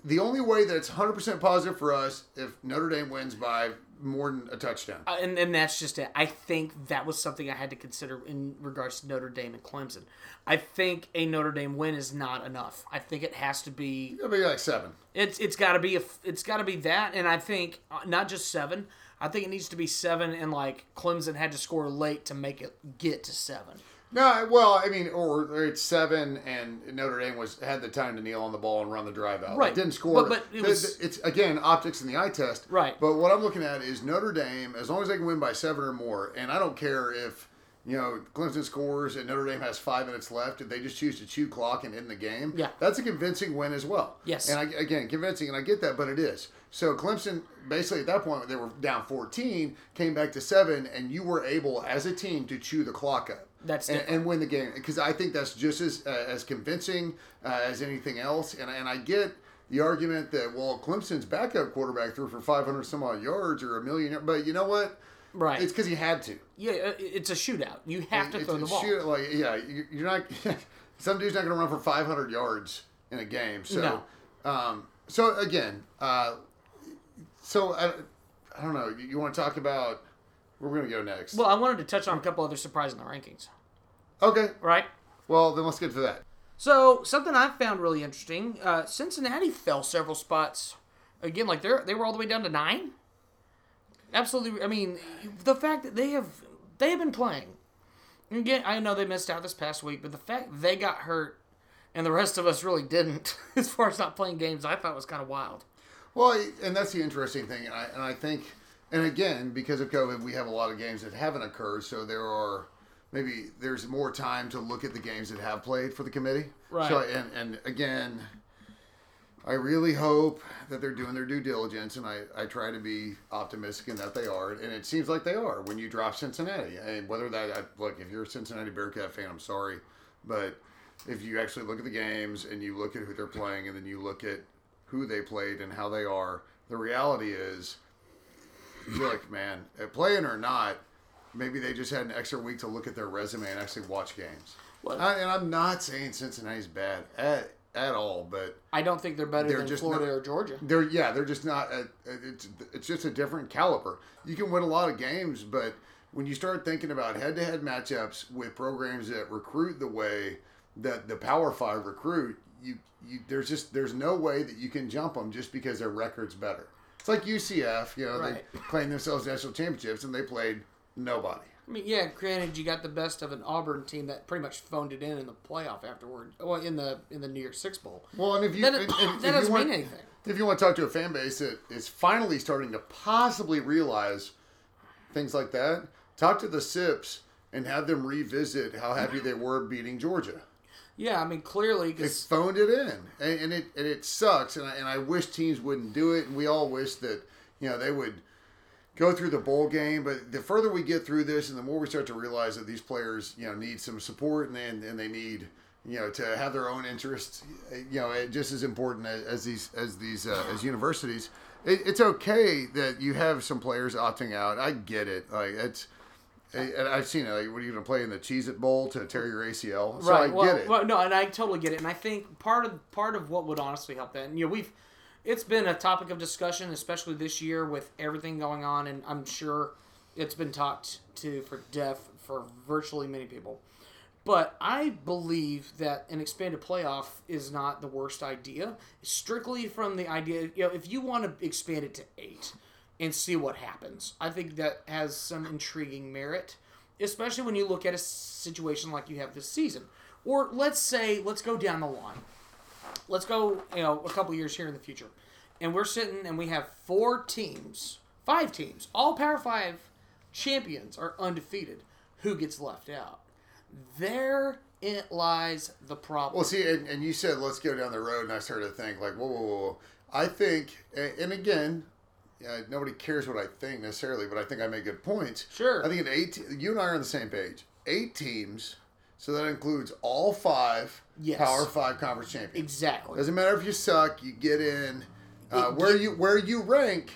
[0.04, 4.32] the only way that it's 100% positive for us if Notre Dame wins by more
[4.32, 5.02] than a touchdown.
[5.08, 6.10] Uh, and, and that's just it.
[6.16, 9.64] I think that was something I had to consider in regards to Notre Dame and
[9.64, 10.04] Clemson.
[10.46, 12.86] I think a Notre Dame win is not enough.
[12.92, 14.92] I think it has to be It'll be like seven.
[15.14, 18.00] It's it's got to be a, it's got to be that, and I think uh,
[18.06, 18.88] not just seven.
[19.20, 22.34] I think it needs to be seven, and like Clemson had to score late to
[22.36, 23.80] make it get to seven.
[24.10, 28.22] No, well, I mean, or, it's seven, and Notre Dame was had the time to
[28.22, 29.58] kneel on the ball and run the drive out.
[29.58, 29.74] Right.
[29.74, 30.22] It didn't score.
[30.24, 32.68] But- but it was- it's again optics in the eye test.
[32.70, 32.98] Right.
[33.02, 35.52] But what I'm looking at is Notre Dame, as long as they can win by
[35.52, 37.50] seven or more, and I don't care if
[37.86, 41.20] you know Clemson scores and Notre Dame has five minutes left, if they just choose
[41.20, 42.54] to chew clock and end the game.
[42.56, 42.70] Yeah.
[42.80, 44.16] That's a convincing win as well.
[44.24, 44.48] Yes.
[44.48, 46.48] And I, again, convincing, and I get that, but it is.
[46.72, 51.12] So Clemson, basically at that point, they were down 14, came back to seven, and
[51.12, 53.48] you were able, as a team, to chew the clock up.
[53.66, 57.16] That's and, and win the game because I think that's just as uh, as convincing
[57.44, 58.54] uh, as anything else.
[58.54, 59.32] And and I get
[59.72, 63.82] the argument that well, Clemson's backup quarterback threw for 500 some odd yards or a
[63.84, 65.00] million, but you know what?
[65.34, 65.62] Right.
[65.62, 66.38] It's because he had to.
[66.56, 67.80] yeah, uh, it's a shootout.
[67.88, 68.82] You have to It's- throw the it's ball.
[68.82, 70.24] shoot- like yeah, you- you're not.
[71.00, 73.66] some dude's not going to run for 500 yards in a game.
[73.66, 73.82] So,
[74.46, 74.50] No.
[74.50, 76.36] um, so again, uh,
[77.48, 77.94] so I,
[78.58, 78.90] I don't know.
[78.90, 80.04] You, you want to talk about?
[80.60, 81.36] Where we're going to go next?
[81.36, 83.48] Well, I wanted to touch on a couple other surprises in the rankings.
[84.22, 84.50] okay.
[84.60, 84.86] Right.
[85.28, 86.24] Well, then let's get to that.
[86.58, 90.76] So something I found really interesting: uh, Cincinnati fell several spots.
[91.22, 92.92] Again, like they are they were all the way down to nine.
[94.14, 94.62] Absolutely.
[94.62, 94.98] I mean,
[95.46, 96.28] the fact that they have
[96.80, 97.48] they have been playing.
[98.30, 101.40] Again, I know they missed out this past week, but the fact they got hurt
[101.96, 104.96] and the rest of us really didn't, as far as not playing games, I thought
[104.96, 105.64] was kind of wild.
[106.18, 108.52] Well, and that's the interesting thing, and I, and I think,
[108.92, 112.06] and again, because of COVID, we have a lot of games that haven't occurred, so
[112.06, 112.70] there are
[113.12, 116.46] maybe there's more time to look at the games that have played for the committee.
[116.72, 116.90] Right.
[116.90, 118.20] So, and and again,
[119.46, 123.14] I really hope that they're doing their due diligence, and I, I try to be
[123.32, 126.78] optimistic in that they are, and it seems like they are when you drop Cincinnati.
[126.78, 129.78] And whether that I, look, if you're a Cincinnati Bearcat fan, I'm sorry,
[130.26, 130.60] but
[131.08, 133.78] if you actually look at the games and you look at who they're playing, and
[133.78, 134.40] then you look at
[134.88, 137.78] who they played and how they are, the reality is,
[138.98, 140.78] look, man, uh, playing or not,
[141.34, 144.16] maybe they just had an extra week to look at their resume and actually watch
[144.16, 144.56] games.
[144.84, 149.18] Well- I, and I'm not saying Cincinnati's bad at at all, but I don't think
[149.18, 150.58] they're better They're than just Florida not- or Georgia.
[150.64, 151.72] they're yeah, they're just not.
[151.72, 154.00] A, it's it's just a different caliber.
[154.26, 155.76] You can win a lot of games, but
[156.12, 160.38] when you start thinking about head-to-head matchups with programs that recruit the way
[160.78, 164.90] that the Power Five recruit, you you there's just there's no way that you can
[164.90, 166.68] jump them just because their record's better.
[167.00, 168.44] It's like UCF, you know, Right.
[168.54, 170.62] they claim themselves national championships and they played
[170.96, 171.42] nobody.
[171.68, 174.60] I mean, yeah, granted, you got the best of an Auburn team that pretty much
[174.62, 176.34] phoned it in in the playoff afterward.
[176.40, 178.06] Well, in the in the New Year's Six bowl.
[178.16, 180.00] Well, and if you That- and- and that if you doesn't want- mean anything.
[180.26, 183.62] If you want to talk to a fan base that is finally starting to possibly
[183.62, 184.32] realize
[185.14, 187.22] things like that, talk to the Sips
[187.54, 190.42] and have them revisit how happy they were beating Georgia.
[190.98, 194.58] Yeah, I mean clearly It's because phoned it in, and, and it and it sucks.
[194.58, 197.22] And I, and I wish teams wouldn't do it, and we all wish that
[197.60, 198.16] you know they would
[198.96, 200.04] go through the bowl game.
[200.04, 202.66] But the further we get through this, and the more we start to realize that
[202.66, 205.48] these players, you know, need some support, and and, and they need
[205.86, 207.44] you know to have their own interests,
[207.92, 211.30] you know, just as important as, as these as these uh, as universities.
[211.64, 214.58] It, it's okay that you have some players opting out.
[214.58, 215.32] I get it.
[215.32, 215.88] Like it's.
[216.54, 217.32] And I've seen it.
[217.32, 219.44] Like, what are you going to play in the Cheez It Bowl to tear your
[219.44, 220.02] ACL?
[220.02, 220.68] So I well, get it.
[220.68, 221.80] well, no, and I totally get it.
[221.80, 224.52] And I think part of part of what would honestly help that, and you know,
[224.52, 224.72] we've
[225.26, 229.26] it's been a topic of discussion, especially this year with everything going on, and I'm
[229.26, 229.72] sure
[230.16, 233.60] it's been talked to for death for virtually many people.
[234.24, 238.76] But I believe that an expanded playoff is not the worst idea.
[239.02, 242.54] Strictly from the idea, you know, if you want to expand it to eight
[243.00, 246.56] and see what happens, I think that has some intriguing merit,
[247.00, 249.84] especially when you look at a situation like you have this season.
[250.26, 252.18] Or let's say, let's go down the line.
[253.08, 255.08] Let's go, you know, a couple years here in the future.
[255.62, 259.76] And we're sitting and we have four teams, five teams, all Power Five
[260.34, 261.82] champions are undefeated.
[262.22, 263.20] Who gets left out?
[263.98, 266.36] There it lies the problem.
[266.36, 268.72] Well, see, and, and you said let's go down the road, and I started to
[268.72, 269.42] think like, whoa, whoa.
[269.42, 269.78] whoa.
[270.14, 271.84] I think, and again,
[272.48, 275.46] uh, nobody cares what I think necessarily, but I think I make good points.
[275.54, 275.86] Sure.
[275.86, 277.66] I think at eight, you and I are on the same page.
[277.86, 278.76] Eight teams,
[279.18, 281.40] so that includes all five Yes.
[281.40, 282.56] Power Five conference champions.
[282.56, 283.18] exactly.
[283.18, 285.04] Doesn't matter if you suck, you get in.
[285.52, 287.14] Uh, It- where you where you rank,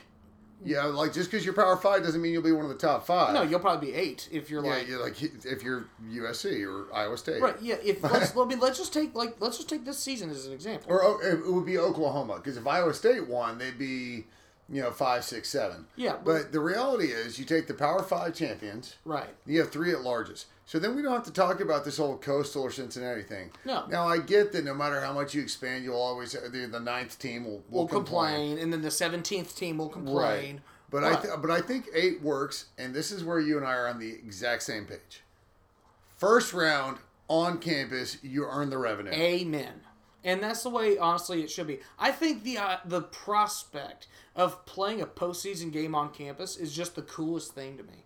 [0.64, 3.06] yeah, like just because you're Power Five doesn't mean you'll be one of the top
[3.06, 3.34] five.
[3.34, 6.92] No, you'll probably be eight if you're yeah, like you're like if you're USC or
[6.96, 7.56] Iowa State, right.
[7.62, 10.48] Yeah, if let's let me let's just take like let's just take this season as
[10.48, 10.92] an example.
[10.92, 14.26] Or oh, it would be Oklahoma because if Iowa State won, they'd be,
[14.72, 15.86] you know, five, six, seven.
[15.96, 16.18] Yeah.
[16.24, 19.30] But the reality is, you take the Power Five champions, right.
[19.46, 20.48] you have three at largest.
[20.66, 23.52] So then we don't have to talk about this whole coastal or Cincinnati thing.
[23.66, 23.86] No.
[23.88, 27.20] Now I get that no matter how much you expand, you'll always the, the ninth
[27.20, 30.56] team will, will We'll complain, and then the seventeenth team will complain.
[30.56, 30.60] Right.
[30.90, 33.74] But I th- but I think eight works, and this is where you and I
[33.74, 35.24] are on the exact same page.
[36.18, 39.12] First round on campus, you earn the revenue.
[39.12, 39.82] Amen.
[40.24, 41.80] And that's the way, honestly, it should be.
[41.98, 46.96] I think the uh, the prospect of playing a postseason game on campus is just
[46.96, 48.04] the coolest thing to me.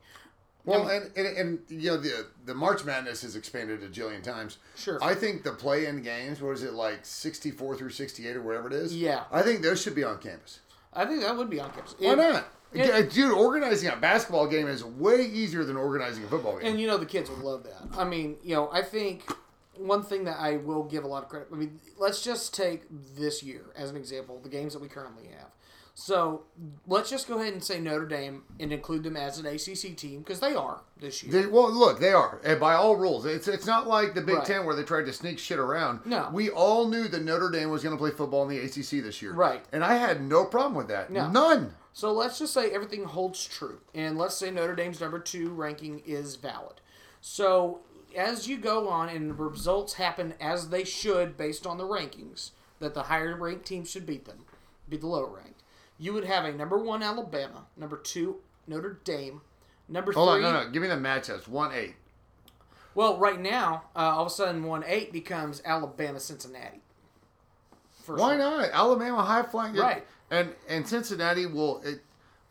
[0.63, 4.57] Well, and, and, and you know the the March Madness has expanded a jillion times.
[4.75, 4.97] Sure.
[5.03, 8.41] I think the play-in games, what is it like, sixty four through sixty eight or
[8.41, 8.95] whatever it is?
[8.95, 9.25] Yeah.
[9.31, 10.61] I think those should be on campus.
[10.93, 11.95] I think that would be on campus.
[11.99, 12.45] Why not?
[12.73, 16.71] Dude, organizing a basketball game is way easier than organizing a football game.
[16.71, 17.97] And you know the kids would love that.
[17.97, 19.31] I mean, you know, I think
[19.77, 21.49] one thing that I will give a lot of credit.
[21.51, 22.83] I mean, let's just take
[23.15, 25.49] this year as an example, the games that we currently have.
[25.97, 26.43] So
[26.85, 30.19] let's just go ahead and say Notre Dame and include them as an ACC team
[30.19, 31.31] because they are this year.
[31.31, 33.25] They, well, look, they are, and by all rules.
[33.25, 34.45] It's it's not like the Big Right.
[34.45, 36.05] Ten where they tried to sneak shit around.
[36.05, 36.29] No.
[36.33, 39.21] we all knew that Notre Dame was going to play football in the ACC this
[39.21, 39.31] year.
[39.33, 39.63] Right.
[39.71, 41.11] and I had no problem with that.
[41.11, 41.29] No.
[41.29, 41.73] None.
[41.93, 46.01] So let's just say everything holds true, and let's say Notre Dame's number two ranking
[46.05, 46.81] is valid.
[47.21, 47.79] So
[48.15, 52.51] as you go on and the results happen as they should based on the rankings,
[52.79, 54.45] that the higher ranked team should beat them,
[54.89, 55.63] beat the lower ranked.
[55.97, 59.41] You would have a number one Alabama, number two Notre Dame,
[59.87, 60.45] number Hold three.
[60.45, 60.69] on, no, no.
[60.69, 61.47] Give me the matchups.
[61.47, 61.95] One eight.
[62.95, 66.81] Well, right now, uh, all of a sudden, one eight becomes Alabama Cincinnati.
[68.07, 68.69] Why not?
[68.71, 69.75] Alabama high flying.
[69.75, 70.05] Right.
[70.31, 71.81] And and Cincinnati will.
[71.83, 72.01] It,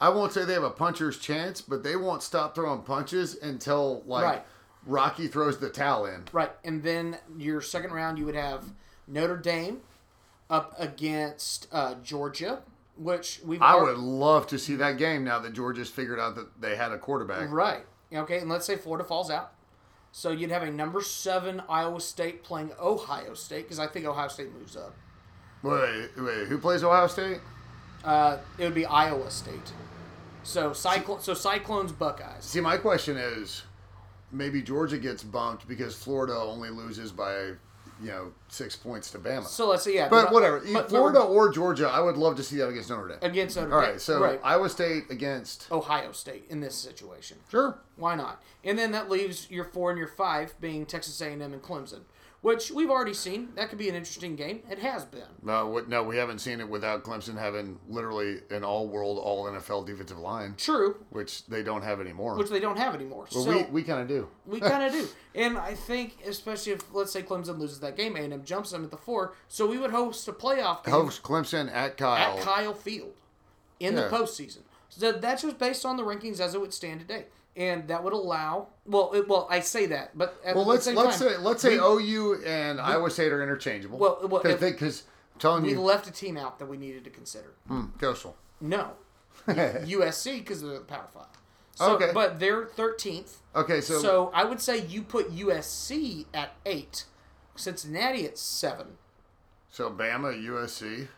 [0.01, 4.03] I won't say they have a puncher's chance, but they won't stop throwing punches until
[4.07, 4.45] like Right.
[4.87, 6.25] Rocky throws the towel in.
[6.33, 8.65] Right, and then your second round, you would have
[9.07, 9.81] Notre Dame
[10.51, 12.63] up against uh, Georgia,
[12.97, 16.35] which we've I al- would love to see that game now that Georgia's figured out
[16.37, 17.51] that they had a quarterback.
[17.51, 17.85] right.
[18.13, 19.53] Okay, and let's say Florida falls out,
[20.13, 24.29] so you'd have a number seven Iowa State playing Ohio State because I think Ohio
[24.29, 24.95] State moves up.
[25.63, 27.41] Wait, wait, who plays Ohio State?
[28.05, 29.73] Uh, it would be Iowa State.
[30.45, 32.45] So Cyclone, so Cyclones Buckeyes.
[32.45, 33.63] See, my question is,
[34.35, 37.45] maybe Georgia gets bumped because Florida only loses by,
[38.03, 39.47] you know, six points to Bama.
[39.47, 42.43] So let's say yeah, but the- whatever, but- Florida or Georgia, I would love to
[42.43, 43.19] see that against Notre Dame.
[43.23, 43.91] against Notre All Dame.
[43.93, 44.41] right, so right.
[44.43, 47.39] Iowa State against Ohio State in this situation.
[47.51, 47.79] sure.
[47.97, 48.43] Why not?
[48.65, 52.01] And then that leaves your four and your five being Texas A&M and Clemson,
[52.45, 53.49] which we've already seen.
[53.57, 54.61] That could be an interesting game.
[54.71, 55.23] It has been.
[55.43, 60.55] No, no, we haven't seen it without Clemson having literally an all-world, all-NFL defensive line,
[60.59, 62.37] True, which they don't have anymore.
[62.37, 63.27] which they don't have anymore.
[63.35, 64.29] well, so we, we kind of do.
[64.45, 65.09] we kind of do.
[65.35, 68.91] And I think, especially if let's say Clemson loses that game, A&M jumps them at
[68.91, 72.37] the four, so we would host a playoff game Host Clemson at Kyle.
[72.39, 73.15] at Kyle Field
[73.81, 74.03] in Yeah.
[74.03, 74.59] the postseason.
[74.91, 77.25] So that's just based on the rankings as it would stand today.
[77.57, 78.69] And that would allow.
[78.87, 81.37] Well, it, well, I say that, but at Well, the let's same let's time, say
[81.39, 83.99] let's say we- OU and Iowa State are interchangeable.
[83.99, 85.03] Well, well, because
[85.35, 87.53] I'm telling we you, left a team out that we needed to consider.
[87.69, 88.37] hmm, Coastal.
[88.61, 88.93] No,
[89.49, 91.27] USC because of the Power Five.
[91.77, 92.11] So, Okay.
[92.15, 93.39] but they're thirteenth.
[93.55, 97.05] Okay, so, So I would say you put USC at eight,
[97.57, 98.99] Cincinnati at seven,
[99.71, 101.09] so Bama, USC.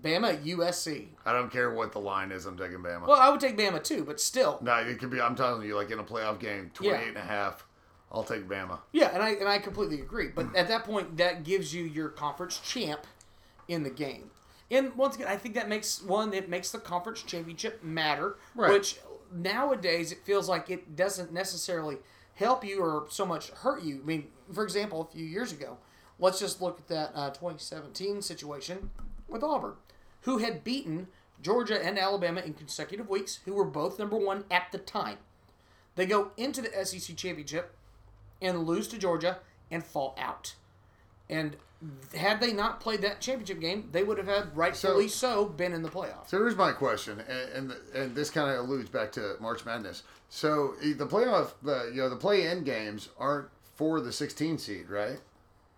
[0.00, 1.08] Bama, USC.
[1.24, 2.46] I don't care what the line is.
[2.46, 3.06] I'm taking Bama.
[3.06, 5.20] Well, I would take Bama too, but still, no, it could be.
[5.20, 7.08] I'm telling you, like in a playoff game, 28 Yeah.
[7.08, 7.66] and a half.
[8.12, 8.78] I'll take Bama.
[8.92, 10.28] yeah, and I and I completely agree.
[10.28, 13.06] But at that point, that gives you your conference champ
[13.66, 14.30] in the game.
[14.70, 16.32] And once again, I think that makes one.
[16.32, 18.72] It makes the conference championship matter, Right.
[18.72, 18.98] which
[19.32, 21.98] nowadays it feels like it doesn't necessarily
[22.34, 24.00] help you or so much hurt you.
[24.02, 25.78] I mean, for example, a few years ago,
[26.18, 28.90] let's just look at that uh, 2017 situation
[29.28, 29.74] with Auburn,
[30.24, 31.08] who had beaten
[31.40, 35.18] Georgia and Alabama in consecutive weeks, who were both number one at the time.
[35.94, 37.74] They go into the SEC championship
[38.42, 39.38] and lose to Georgia
[39.70, 40.54] and fall out.
[41.28, 41.56] And
[42.14, 45.82] had they not played that championship game, they would have had rightfully so, been in
[45.82, 46.28] the playoffs.
[46.28, 50.02] So here's my question, and and, and this kind of alludes back to March Madness.
[50.30, 55.20] So the playoff, the you know the play-in games aren't for the 16 seed, right?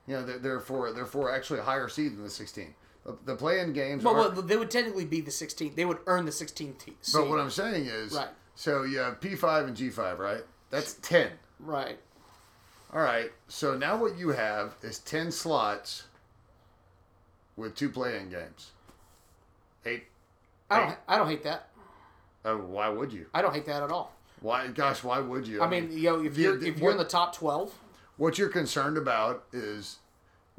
[0.07, 2.75] You know they're, they're for they're for actually a higher seed than the 16.
[3.25, 4.35] The, play-in games But aren't.
[4.35, 5.77] well, they would technically be the 16th.
[5.77, 6.95] They would earn the 16th seed.
[7.15, 8.29] but what I'm saying is, Right.
[8.57, 10.43] so you have P5 and G5, right?
[10.71, 11.31] That's 10.
[11.61, 12.01] right.
[12.93, 13.31] All right.
[13.49, 16.05] So now what you have is 10 slots
[17.57, 18.71] with two play-in games.
[19.85, 20.05] Eight.
[20.71, 20.97] I don't.
[21.07, 21.69] I don't hate that.
[22.45, 23.27] Oh, why would you?
[23.35, 24.13] I don't hate that at all.
[24.41, 24.67] Why?
[24.69, 25.63] Gosh, why would you?
[25.63, 27.73] I mean, you know, if you're the- if you're in the top 12,
[28.17, 29.99] What you're concerned about is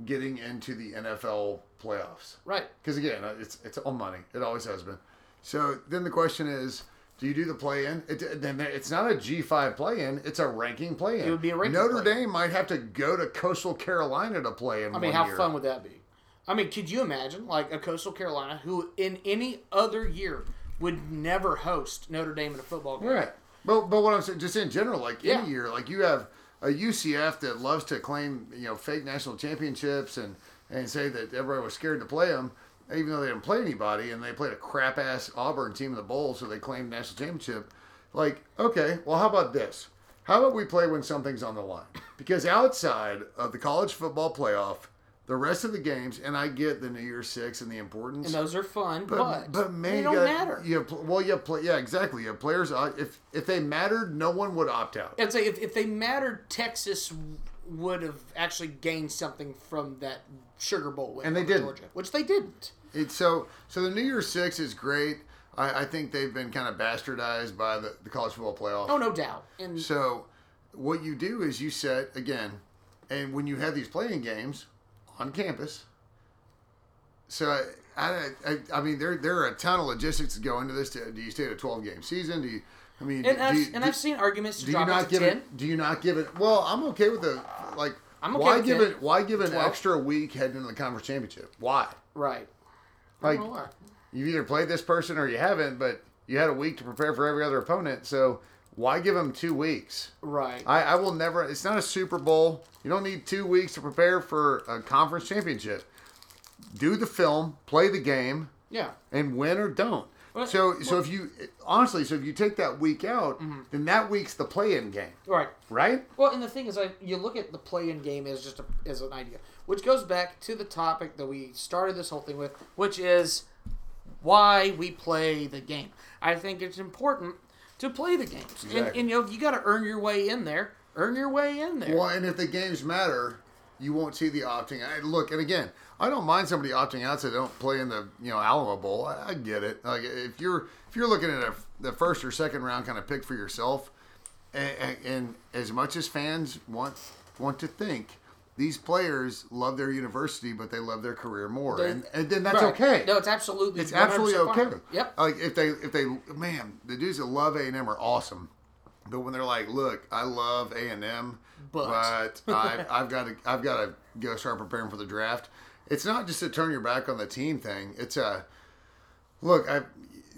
[0.06, 2.36] getting into the NFL playoffs.
[2.46, 2.64] right?
[2.82, 4.20] Because again, uh, it's it's all money.
[4.34, 4.98] It always has been.
[5.42, 6.84] So then the question is,
[7.20, 8.04] do you do the play-in?
[8.08, 10.22] It, then it's not a G5 play-in.
[10.26, 11.28] It's a ranking play-in.
[11.28, 12.18] It would be a ranking Notre play-in.
[12.20, 14.96] Dame might have to go to Coastal Carolina to play in.
[14.96, 15.38] I mean, how year.
[15.38, 16.02] fun would that be?
[16.48, 20.46] I mean, could you imagine like a Coastal Carolina who in any other year
[20.80, 23.10] would never host Notre Dame in a football game?
[23.10, 23.30] Right.
[23.66, 25.40] But but what I'm saying, just in general, like Yeah.
[25.40, 26.28] any year, like you have
[26.62, 30.36] a UCF that loves to claim you know fake national championships and
[30.70, 32.52] and say that everybody was scared to play them,
[32.94, 35.96] even though they didn't play anybody and they played a crap ass Auburn team in
[35.96, 37.74] the bowl, so they claimed national championship.
[38.14, 39.88] Like okay, well how about this?
[40.24, 41.86] How about we play when something's on the line?
[42.18, 44.88] Because outside of the college football playoff,
[45.28, 48.28] the rest of the games, and I get the New Year's Six and the importance.
[48.28, 50.62] And those are fun, but, But, but man, they you don't got- matter.
[50.66, 52.24] You have, well, you have play, yeah, exactly.
[52.24, 52.72] You have players.
[52.72, 55.16] uh, If if they mattered, no one would opt out.
[55.20, 57.12] I'd say if, if they mattered, Texas
[57.70, 60.20] would have actually gained something from that
[60.58, 61.64] Sugar Bowl win And they didn't.
[61.64, 62.72] Georgia, which they didn't.
[62.94, 63.82] It's so so.
[63.82, 65.18] The New Year's Six is great.
[65.58, 68.90] I, I think they've been kind of bastardized by the, the college football playoff.
[68.90, 69.44] Oh, no doubt.
[69.60, 70.26] And So
[70.72, 72.52] what you do is you set again,
[73.10, 74.68] and when you have these playing games
[75.20, 75.86] on campus.
[77.28, 77.62] So I,
[77.98, 80.90] I, I, I mean, there there are a ton of logistics that go into this.
[80.92, 82.42] Do you stay at a twelve game season?
[82.42, 82.62] Do you?
[83.00, 85.04] I mean, and, do, I've, you- and do- I've seen arguments to Do you not
[85.04, 85.38] it to give ten.
[85.38, 85.58] it?
[85.58, 86.38] Do you not give it?
[86.40, 87.42] Well, I'm okay with the
[87.76, 87.96] like.
[88.24, 88.88] I'm okay why with give 10.
[88.92, 89.02] it?
[89.02, 91.54] Why give an extra week heading into the conference championship?
[91.60, 91.88] Why?
[92.16, 92.48] Right.
[93.22, 93.68] Like I don't know why.
[94.12, 97.14] you've either played this person or you haven't, but you had a week to prepare
[97.14, 98.08] for every other opponent.
[98.08, 98.40] So
[98.78, 100.12] why give them two weeks?
[100.22, 100.64] Right.
[100.66, 101.44] I, I will never.
[101.44, 102.64] It's not a Super Bowl.
[102.84, 105.84] You don't need two weeks to prepare for a conference championship.
[106.78, 108.92] Do the film, play the game, yeah.
[109.12, 110.08] and win or don't.
[110.34, 111.32] Well, so so if you
[111.66, 113.62] honestly, so if you take that week out, Mm-hmm.
[113.72, 115.48] then that week's the play-in game, Right.
[115.70, 116.04] right?
[116.16, 118.66] Well, and the thing is, I you look at the play-in game as just a,
[118.86, 122.38] as an idea, which goes back to the topic that we started this whole thing
[122.38, 123.46] with, which is
[124.22, 125.90] why we play the game.
[126.22, 127.36] I think it's important
[127.80, 129.00] to play the games, and, Exactly.
[129.02, 130.72] and you know you got to earn your way in there.
[130.96, 131.96] Earn your way in there.
[131.96, 133.38] Well, and if the games matter,
[133.80, 134.82] you won't see the opting.
[134.84, 137.90] I, look, and again, I don't mind somebody opting out so they don't play in
[137.90, 139.06] the you know Alamo Bowl.
[139.06, 139.86] I, I get it.
[139.86, 143.08] Like if you're if you're looking at a, the first or second round kind of
[143.08, 143.92] pick for yourself,
[144.54, 146.98] and, and as much as fans want
[147.38, 148.18] want to think.
[148.58, 152.56] These players love their university, but they love their career more, and, and then that's
[152.64, 152.74] Right.
[152.74, 153.04] okay.
[153.06, 153.82] No, it's absolutely.
[153.82, 154.64] It's absolutely okay.
[154.72, 154.82] fine.
[154.92, 155.14] Yep.
[155.20, 156.06] Like if they if they
[156.36, 158.50] man, the dudes that love A and M are awesome,
[159.10, 161.38] but when they're like, look, I love A and M,
[161.72, 165.50] But- but I, I've got to I've got to go start preparing for the draft.
[165.90, 167.94] It's not just to turn your back on the team thing.
[167.98, 168.44] It's a
[169.44, 169.70] look.
[169.70, 169.82] I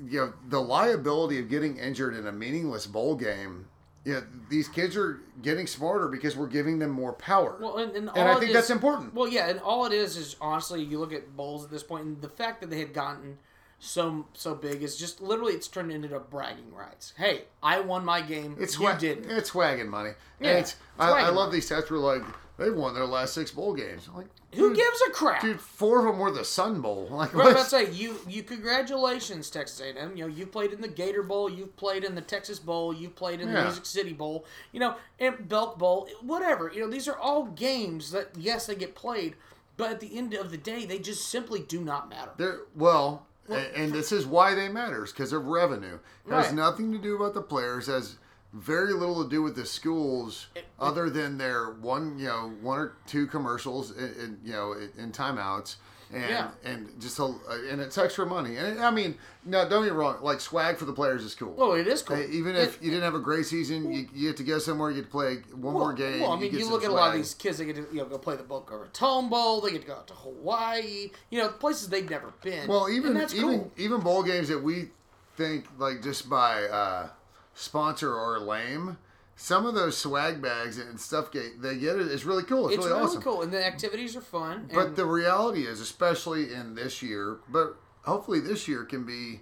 [0.06, 3.68] you know the liability of getting injured in a meaningless bowl game.
[4.06, 7.58] Yeah, these kids are getting smarter because we're giving them more power.
[7.60, 9.14] Well, and, and, and I think is- that's important.
[9.14, 12.06] Well, yeah, and all it is is honestly, you look at bowls at this point,
[12.06, 13.38] and the fact that they had gotten
[13.80, 17.14] so so big is just literally it's turned into a bragging rights.
[17.18, 18.56] Hey, I won my game.
[18.60, 19.26] It's you swag, did.
[19.30, 20.12] It's swagging money.
[20.40, 21.90] Yeah, and it's, it's I, I wagging love these stats.
[21.90, 22.24] Where like
[22.60, 24.08] they've won their last six bowl games.
[24.10, 25.42] I'm like, Who gives a crap?
[25.42, 27.08] Dude, four of them were the Sun Bowl.
[27.12, 30.16] Like, Right, about to say you you congratulations Texas A&M.
[30.16, 33.16] You know you played in the Gator Bowl, you've played in the Texas Bowl, you've
[33.16, 36.72] played in the Music City Bowl, you know, and Belk Bowl, whatever.
[36.74, 39.36] You know these are all games that yes they get played,
[39.78, 42.32] but at the end of the day they just simply do not matter.
[42.38, 46.00] They're well, and this is why they matters because of revenue.
[46.28, 46.56] It has Right.
[46.56, 47.88] nothing to do about the players.
[47.88, 48.18] Has
[48.54, 52.80] very little to do with the schools, It- other than their one, you know, one
[52.80, 55.76] or two commercials, in you know, in, timeouts,
[56.12, 56.50] and Yeah.
[56.64, 57.26] and just a,
[57.70, 58.56] and it's extra money.
[58.58, 60.18] And I mean, no, don't get me wrong.
[60.24, 61.54] Like swag for the players is cool.
[61.54, 62.18] Well, it is cool.
[62.18, 64.96] Even if you didn't have a great season, you, you get to go somewhere, you
[64.96, 66.22] get to play one more game.
[66.22, 67.60] Well, I mean, get you, look at a lot of these kids.
[67.60, 69.62] They get to you know go play the Boca Raton Bowl.
[69.62, 71.12] They get to go out to Hawaii.
[71.30, 72.68] You know, places they've never been.
[72.68, 73.72] Well, even and that's even cool.
[73.78, 74.90] even bowl games that we
[75.38, 77.10] think like just by uh,
[77.54, 78.98] sponsor or lame,
[79.36, 82.08] some of those swag bags and stuff get they get it.
[82.08, 82.68] it is really cool.
[82.68, 83.22] It's, It's really, really awesome.
[83.22, 84.70] cool, and the activities are fun.
[84.74, 89.42] But the reality is, especially in this year, but hopefully this year can be,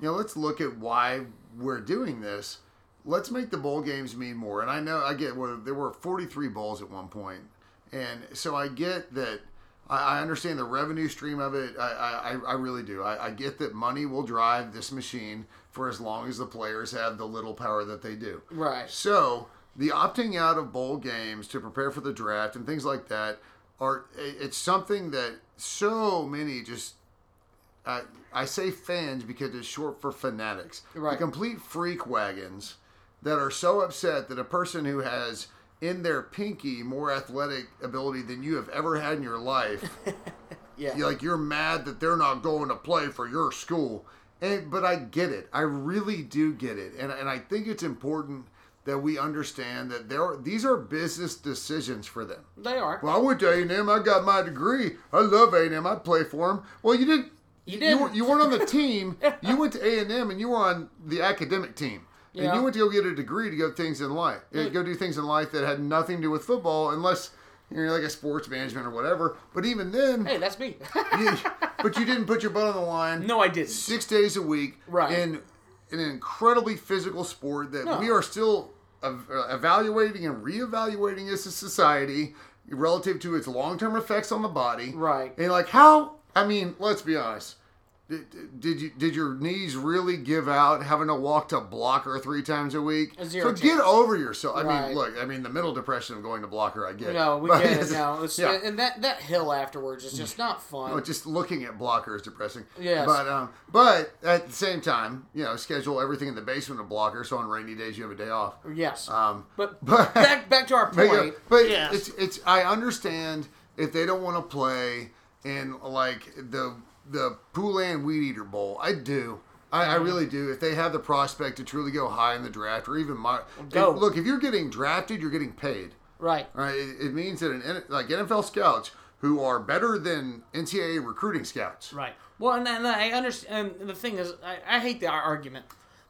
[0.00, 1.20] you know, let's look at why
[1.56, 2.58] we're doing this.
[3.04, 4.60] Let's make the bowl games mean more.
[4.60, 7.42] And I know I get well, there were 43 bowls at one point,
[7.92, 9.40] and so I get that.
[9.88, 11.76] I I understand the revenue stream of it.
[11.78, 13.02] I, I, I really do.
[13.02, 16.92] I, I get that money will drive this machine for as long as the players
[16.92, 18.42] have the little power that they do.
[18.50, 18.88] right.
[18.90, 23.08] So the opting out of bowl games to prepare for the draft and things like
[23.08, 23.38] that
[23.80, 26.94] are it's something that so many just
[27.86, 30.82] uh, I say fans because it's short for fanatics.
[30.94, 31.12] Right.
[31.12, 32.74] The complete freak wagons
[33.22, 35.46] that are so upset that a person who has
[35.80, 39.88] in their pinky more athletic ability than you have ever had in your life.
[40.80, 40.96] Yeah.
[40.96, 44.06] you're like you're mad that they're not going to play for your school.
[44.40, 45.48] And but i get it.
[45.52, 46.92] I really do get it.
[46.96, 48.46] And, and i think it's important
[48.84, 52.44] that we understand that there are, these are business decisions for them.
[52.56, 53.00] They are.
[53.02, 54.92] well i went to a&m i got my degree.
[55.12, 57.32] I love a&m i play for them well you didn't
[57.66, 58.00] You you, didn't.
[58.00, 59.16] were, you weren't on the team.
[59.42, 62.06] You went to a&m and you were on the academic team
[62.38, 62.54] and Yeah.
[62.56, 64.94] you went to go get a degree to go things in life uh, go do
[64.94, 67.30] things in life that had nothing to do with football unless
[67.70, 70.76] you're like a sports management or whatever but even then hey, that's me.
[71.18, 71.32] you,
[71.82, 73.68] but you didn't put your butt on the line no, I didn't.
[73.70, 75.18] six days a week Right.
[75.18, 75.40] in,
[75.90, 77.98] in an incredibly physical sport that No.
[77.98, 78.70] we are still
[79.02, 79.12] uh,
[79.50, 82.34] evaluating and reevaluating as a society
[82.70, 84.92] relative to its long-term effects on the body.
[84.94, 85.32] Right.
[85.38, 86.16] And like how?
[86.34, 87.54] I mean, let's be honest.
[88.08, 92.42] Did, did you did your knees really give out having to walk to blocker three
[92.42, 93.12] times a week?
[93.22, 94.56] Zero so get over yourself.
[94.56, 94.86] I Right.
[94.88, 95.12] mean, look.
[95.20, 97.12] I mean, the middle depression of going to blocker, I get.
[97.12, 98.26] No, we But get it now.
[98.38, 98.58] Yeah.
[98.64, 100.92] And that, that hill afterwards is just not fun.
[100.92, 102.64] Well, just looking at blocker is depressing.
[102.80, 103.04] Yes.
[103.04, 106.88] But um, but at the same time, you know, schedule everything in the basement of
[106.88, 108.54] blocker, so on rainy days you have a day off.
[108.74, 109.10] yes.
[109.10, 111.34] Um, but but back back to our but, point.
[111.50, 111.92] but yes.
[111.92, 115.10] it's it's I understand if they don't want to play
[115.44, 116.74] in like the
[117.10, 118.78] the Poulan Weed Eater Bowl.
[118.80, 119.40] I do.
[119.70, 120.04] I, I mm.
[120.04, 120.50] really do.
[120.50, 123.40] If they have the prospect to truly go high in the draft, or even my
[123.70, 123.94] Go.
[123.94, 125.94] if- look, if you're getting drafted, you're getting paid.
[126.18, 126.46] right.
[126.56, 128.90] All right, it, it means that an like NFL scouts
[129.20, 131.92] who are better than NCAA recruiting scouts.
[131.92, 132.14] Right.
[132.38, 133.74] Well, and, and I understand.
[133.80, 135.66] And the thing is, I, I hate the argument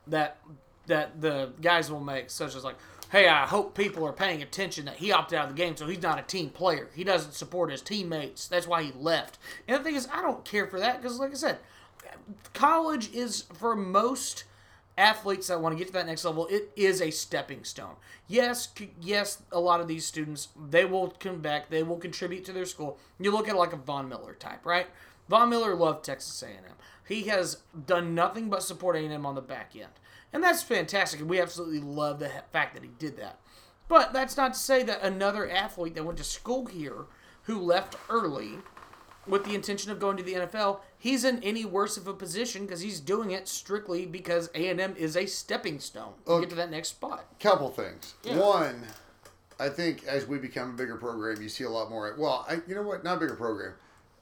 [0.07, 0.39] that
[0.87, 2.77] that the guys will make, such as like,
[3.11, 5.87] "Hey, I hope people are paying attention that he opted out of the game, so
[5.87, 6.91] he's not a team player.
[6.95, 8.47] He doesn't support his teammates.
[8.49, 11.33] That's why he left." And the thing is, I don't care for that because, like
[11.33, 11.59] I said,
[12.55, 14.45] college is for most
[14.97, 17.95] athletes that want to get to that next level it is a stepping stone
[18.27, 18.69] yes
[19.01, 22.65] yes a lot of these students they will come back they will contribute to their
[22.65, 24.89] school you look at like a von miller type right
[25.29, 26.75] von miller loved texas a&m
[27.07, 29.93] he has done nothing but support a&m on the back end
[30.33, 33.39] and that's fantastic and we absolutely love the fact that he did that
[33.89, 37.07] but that's not to say that another athlete that went to school here
[37.45, 38.59] who left early
[39.29, 42.65] with the intention of going to the NFL, he's in any worse of a position
[42.65, 46.51] because he's doing it strictly because A and M is a stepping stone to get
[46.51, 47.27] to that next spot.
[47.39, 48.15] Couple things.
[48.25, 48.39] Yeah.
[48.39, 48.87] One,
[49.61, 52.15] I think as we become a bigger program, you see a lot more.
[52.19, 53.05] Well, I, you know what?
[53.05, 53.75] Not a bigger program.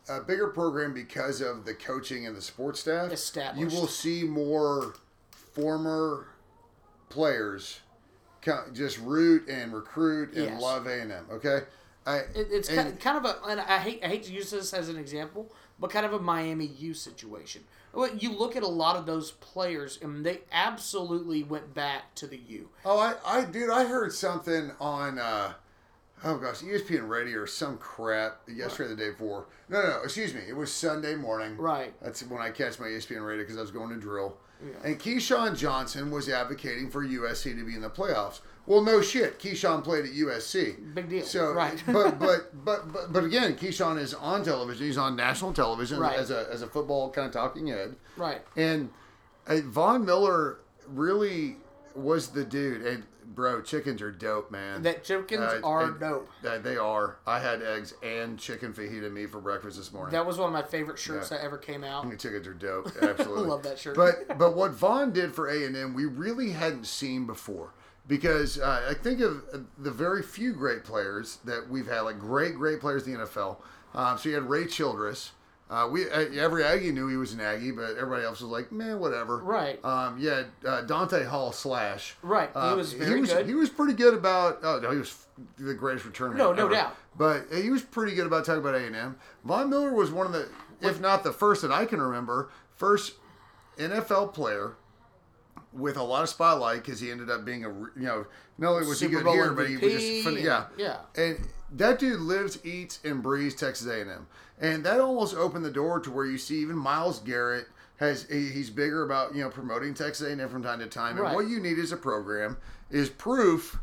[0.08, 3.10] A bigger program because of the coaching and the sports staff.
[3.10, 3.72] Established.
[3.72, 4.94] You will see more
[5.60, 6.28] former
[7.08, 7.80] players
[8.72, 10.62] just root and recruit and Yes.
[10.62, 11.26] love A and M.
[11.32, 11.62] Okay.
[12.06, 14.50] I, It, it's and- kind, kind of a, and I hate I hate to use
[14.52, 15.50] this as an example,
[15.80, 17.64] but kind of a Miami U situation.
[17.92, 22.26] Well, You look at a lot of those players, and they absolutely went back to
[22.28, 22.68] the U.
[22.84, 25.54] Oh, I, I, dude, I heard something on, uh,
[26.22, 29.46] oh gosh, ESPN Radio or some crap yesterday or the day before.
[29.70, 30.42] No, no, no, excuse me.
[30.46, 31.56] It was Sunday morning.
[31.56, 31.94] Right.
[32.02, 34.36] That's when I catch my ESPN Radio because I was going to drill.
[34.84, 38.40] And Keyshawn Johnson was advocating for USC to be in the playoffs.
[38.66, 39.38] Well, no shit.
[39.38, 40.94] Keyshawn played at USC.
[40.94, 41.24] Big deal.
[41.24, 41.80] So, Right.
[41.86, 44.86] but, but but but but again, Keyshawn is on television.
[44.86, 46.18] He's on national television Right.
[46.18, 47.94] as a as a football kind of talking head.
[48.16, 48.42] Right.
[48.56, 48.90] And
[49.46, 51.56] uh, Von Miller really
[51.94, 52.82] was the dude.
[52.82, 53.04] And
[53.34, 54.82] bro, chickens are dope, man.
[54.82, 56.28] That chickens Uh, are dope.
[56.46, 57.16] uh, they are.
[57.26, 60.12] I had eggs and chicken fajita meat for breakfast this morning.
[60.12, 61.38] That was one of my favorite shirts Yeah.
[61.38, 62.08] that ever came out.
[62.08, 62.90] The chickens are dope.
[63.02, 63.44] Absolutely.
[63.46, 63.96] Love that shirt.
[63.96, 67.70] But but what Von did for A and M, we really hadn't seen before.
[68.08, 72.20] Because uh, I think of uh, the very few great players that we've had, like
[72.20, 73.56] great great players in the NFL.
[73.94, 75.32] Um, so you had Ray Childress.
[75.68, 78.70] Uh, we uh, every Aggie knew he was an Aggie, but everybody else was like,
[78.70, 79.38] man, whatever.
[79.38, 79.84] Right.
[79.84, 82.14] Um, yeah, uh, Dante Hall slash.
[82.22, 82.50] Right.
[82.52, 83.46] He Uh, was very was, good.
[83.46, 84.60] He was pretty good about.
[84.62, 85.26] Oh no, he was
[85.58, 86.36] the greatest returner.
[86.36, 86.74] No, no ever.
[86.74, 86.96] doubt.
[87.18, 89.16] But he was pretty good about talking about A and M.
[89.44, 90.48] Von Miller was one of the,
[90.80, 93.14] if not the first that I can remember, first
[93.78, 94.74] NFL player
[95.72, 98.26] with a lot of spotlight because he ended up being a you know
[98.58, 100.98] not only was Super he good Bowl here, but he was just yeah yeah.
[101.16, 104.26] and that dude lives, eats, and breathes Texas A&M,
[104.60, 108.70] and that almost opened the door to where you see even Myles Garrett has he's
[108.70, 111.78] bigger about you know promoting Texas A&M from time to time, and what you need
[111.78, 112.56] as a program
[112.90, 113.78] is proof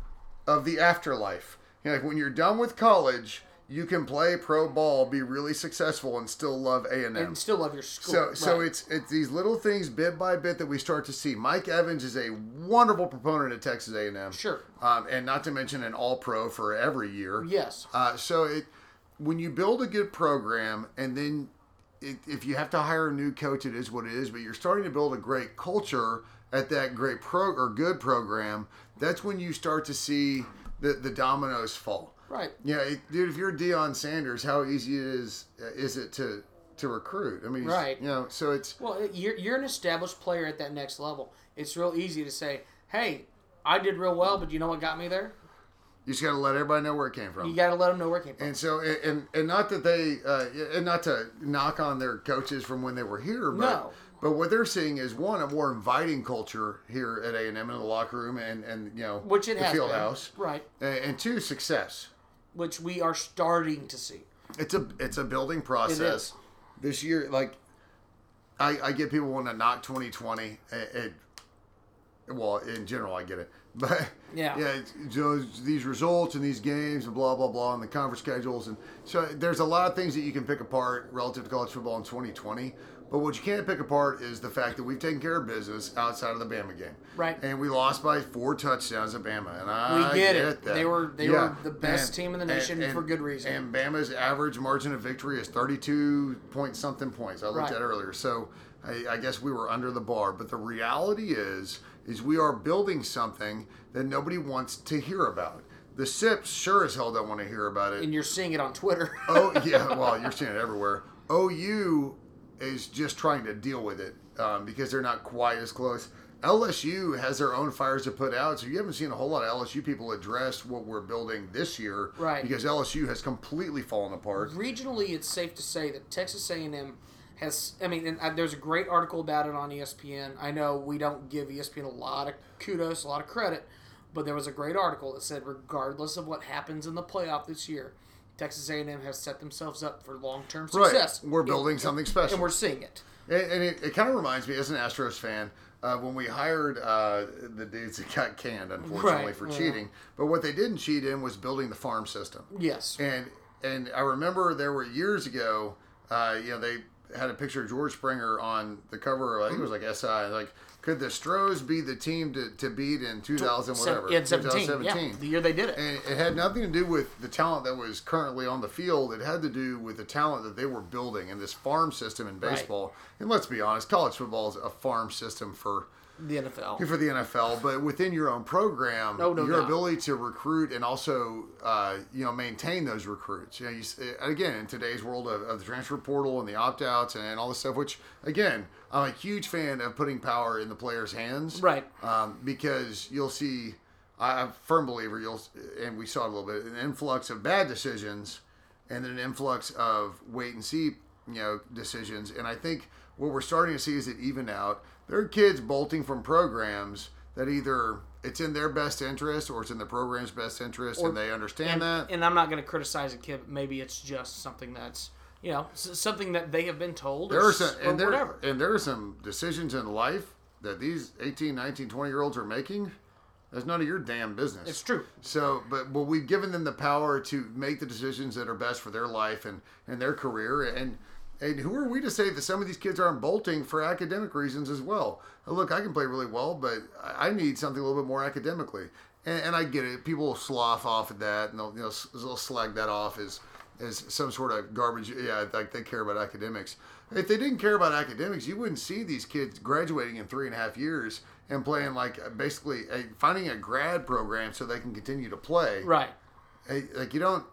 [0.46, 1.58] of the afterlife.
[1.82, 5.54] You know, like when you're done with college, you can play pro ball, be really
[5.54, 7.16] successful, and still love A&M.
[7.16, 8.14] and still love your school.
[8.14, 11.34] So, so it's it's these little things bit by bit that we start to see.
[11.34, 14.32] Mike Evans is a wonderful proponent of Texas A&M.
[14.32, 14.60] Sure.
[14.82, 17.44] Um, and not to mention an All Pro for every year.
[17.44, 17.86] yes.
[17.94, 18.66] Uh, so it
[19.18, 21.48] when you build a good program and then
[22.00, 24.30] it, if you have to hire a new coach, it is what it is.
[24.30, 28.68] But you're starting to build a great culture at that great pro or good program.
[28.98, 30.42] That's when you start to see
[30.80, 32.13] the the dominoes fall.
[32.28, 32.50] Right.
[32.64, 33.28] Yeah, it, dude.
[33.30, 36.42] If you're Deion Sanders, how easy it is is it to
[36.78, 37.42] to recruit?
[37.46, 38.00] I mean, Right.
[38.00, 41.32] You know, so it's Well, you're, you're an established player at that next level.
[41.56, 43.26] It's real easy to say, hey,
[43.64, 45.32] I did real well, but you know what got me there?
[46.06, 47.48] you just got to let everybody know where it came from.
[47.48, 48.48] You got to let them know where it came from.
[48.48, 52.18] And so, and- and and not that they, uh, and not to knock on their
[52.18, 53.90] coaches from when they were here, but No.
[54.20, 57.70] but what they're seeing is one a more inviting culture here at A and M
[57.70, 59.98] in the locker room and and you know Which it the has field been.
[60.00, 60.62] house, Right.
[60.82, 62.08] and, and two success.
[62.54, 64.22] Which we are starting to see.
[64.58, 66.32] It's a it's a building process.
[66.80, 67.54] This year, like
[68.60, 70.44] I, I get people want to knock 2020.
[70.44, 74.56] It, it, eh, eh, well, in general, I get it, but Yeah.
[74.58, 74.80] yeah,
[75.10, 78.76] those- these results and these games and blah blah blah and the conference schedules and
[79.04, 81.96] so there's a lot of things that you can pick apart relative to college football
[81.96, 82.74] in 2020.
[83.14, 85.96] But what you can't pick apart is the fact that we've taken care of business
[85.96, 87.38] outside of the Bama game, Right.
[87.44, 90.62] And we lost by four touchdowns at Bama, and I We get it.
[90.64, 90.74] that.
[90.74, 93.52] They were- they were the best team in the nation for good reason.
[93.54, 97.44] And Bama's average margin of victory is 32 point something points.
[97.44, 97.70] I looked Right.
[97.70, 98.12] at it earlier.
[98.12, 98.48] So
[98.84, 100.32] I, I guess we were under the bar.
[100.32, 105.62] But the reality is, is we are building something that nobody wants to hear about.
[105.94, 108.02] The SIPs sure as hell don't want to hear about it.
[108.02, 109.12] And you're seeing it on Twitter.
[109.28, 111.04] oh yeah, well you're seeing it everywhere.
[111.30, 112.16] OU
[112.60, 116.08] is just trying to deal with it um, because they're not quite as close.
[116.42, 119.42] LSU has their own fires to put out, so you haven't seen a whole lot
[119.42, 122.42] of LSU people address what we're building this year, Right.
[122.42, 124.50] Because LSU has completely fallen apart.
[124.52, 126.98] Regionally, it's safe to say that Texas A&M
[127.36, 127.72] has.
[127.82, 130.32] I mean, and uh, there's a great article about it on ESPN.
[130.38, 133.66] I know we don't give ESPN a lot of kudos, a lot of credit,
[134.12, 137.46] but there was a great article that said, regardless of what happens in the playoff
[137.46, 137.94] this year,
[138.36, 140.80] Texas A&M has set themselves up for long-term success.
[140.92, 141.00] Right.
[141.08, 141.24] success.
[141.24, 142.34] We're building something special.
[142.34, 143.02] and we're seeing it.
[143.28, 145.50] And, and it, it kind of reminds me, as an Astros fan,
[145.82, 147.26] uh, when we hired uh,
[147.56, 149.56] the dudes that got canned, unfortunately, Right, for yeah.
[149.58, 149.88] cheating.
[150.16, 152.44] But what they didn't cheat in was building the farm system.
[152.58, 152.96] Yes.
[153.00, 153.26] And
[153.62, 155.74] and I remember there were years ago,
[156.10, 156.78] uh, you know, they
[157.16, 159.38] had a picture of George Springer on the cover.
[159.40, 160.32] Of, I think it was like SI.
[160.32, 160.52] Like,
[160.84, 164.12] could the Stros be the team to, to beat in 2000 whatever?
[164.12, 165.18] In 17, yeah, 2017.
[165.18, 165.78] the year they did it.
[165.78, 169.14] And it had nothing to do with the talent that was currently on the field.
[169.14, 172.28] It had to do with the talent that they were building in this farm system
[172.28, 172.92] in baseball.
[173.18, 175.86] And let's be honest, college football is a farm system for
[176.18, 176.78] the NFL.
[176.86, 179.64] for the NFL, but within your own program, Oh, no your doubt.
[179.64, 183.58] ability to recruit and also, uh, you know, maintain those recruits.
[183.60, 183.82] You know, you,
[184.20, 187.48] again, in today's world of, of the transfer portal and the opt outs and, all
[187.48, 191.60] this stuff, which, again, I'm a huge fan of putting power in the players' hands.
[191.60, 191.84] Right.
[192.02, 193.74] Um, because you'll see,
[194.18, 195.40] I'm a firm believer, you'll,
[195.82, 198.40] and we saw it a little bit, an influx of bad decisions
[198.88, 200.90] and then an influx of wait and see,
[201.26, 202.30] you know, decisions.
[202.30, 204.84] And I think what we're starting to see is it even out.
[205.08, 209.70] There are kids bolting from programs that either it's in their best interest or it's
[209.70, 212.10] in the program's best interest and they understand and, that.
[212.10, 213.48] and I'm not going to criticize a kid.
[213.48, 215.10] Maybe it's just something that's
[215.42, 218.10] you know something that they have been told there or, are some or and there,
[218.10, 218.38] whatever.
[218.42, 222.44] and there are some decisions in life that these 18, 19, 20 year olds are
[222.44, 222.90] making.
[223.52, 224.68] That's none of your damn business.
[224.68, 225.04] It's true.
[225.20, 228.80] So, but but we've given them the power to make the decisions that are best
[228.80, 230.64] for their life and and their career.
[230.74, 230.98] And
[231.40, 234.34] and who are we to say that some of these kids aren't bolting for academic
[234.34, 235.20] reasons as well?
[235.46, 238.86] Look, I can play really well, but I need something a little bit more academically.
[239.26, 240.04] And, and I get it.
[240.04, 243.40] People will slough off at that, and they'll you know they'll slag that off as
[243.80, 245.10] as some sort of garbage.
[245.10, 246.76] Yeah, like they care about academics.
[247.10, 250.54] If they didn't care about academics, you wouldn't see these kids graduating in three and
[250.54, 251.20] a half years
[251.50, 255.82] and playing like basically a, finding a grad program so they can continue to play.
[255.82, 256.08] Right.
[256.68, 257.44] Like you don't,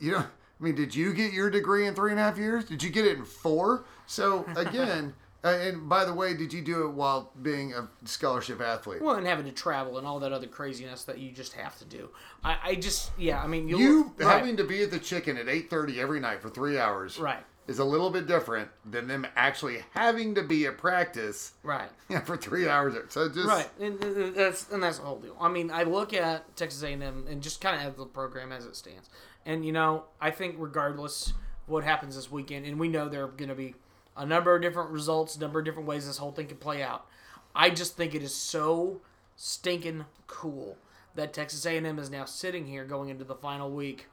[0.00, 0.26] you don't.
[0.58, 2.64] I mean, did you get your degree in three and a half years?
[2.64, 3.84] Did you get it in four?
[4.06, 8.60] So again, uh, and by the way, did you do it while being a scholarship
[8.60, 9.02] athlete?
[9.02, 11.84] Well, and having to travel and all that other craziness that you just have to
[11.84, 12.08] do.
[12.42, 13.42] I, I just yeah.
[13.42, 16.20] I mean you You right, having to be at the chicken at eight thirty every
[16.20, 20.42] night for three hours, right is a little bit different than them actually having to
[20.42, 21.90] be at practice right.
[22.24, 22.94] for three hours.
[23.08, 25.36] So just Right, and and that's and that's the whole deal.
[25.40, 28.66] I mean, I look at Texas A&M and just kind of have the program as
[28.66, 29.08] it stands,
[29.46, 31.32] and you know, I think regardless
[31.66, 33.74] what happens this weekend, and we know there are going to be
[34.16, 36.82] a number of different results, a number of different ways this whole thing can play
[36.82, 37.06] out.
[37.54, 39.00] I just think it is so
[39.36, 40.76] stinking cool
[41.14, 44.08] that Texas A&M is now sitting here going into the final week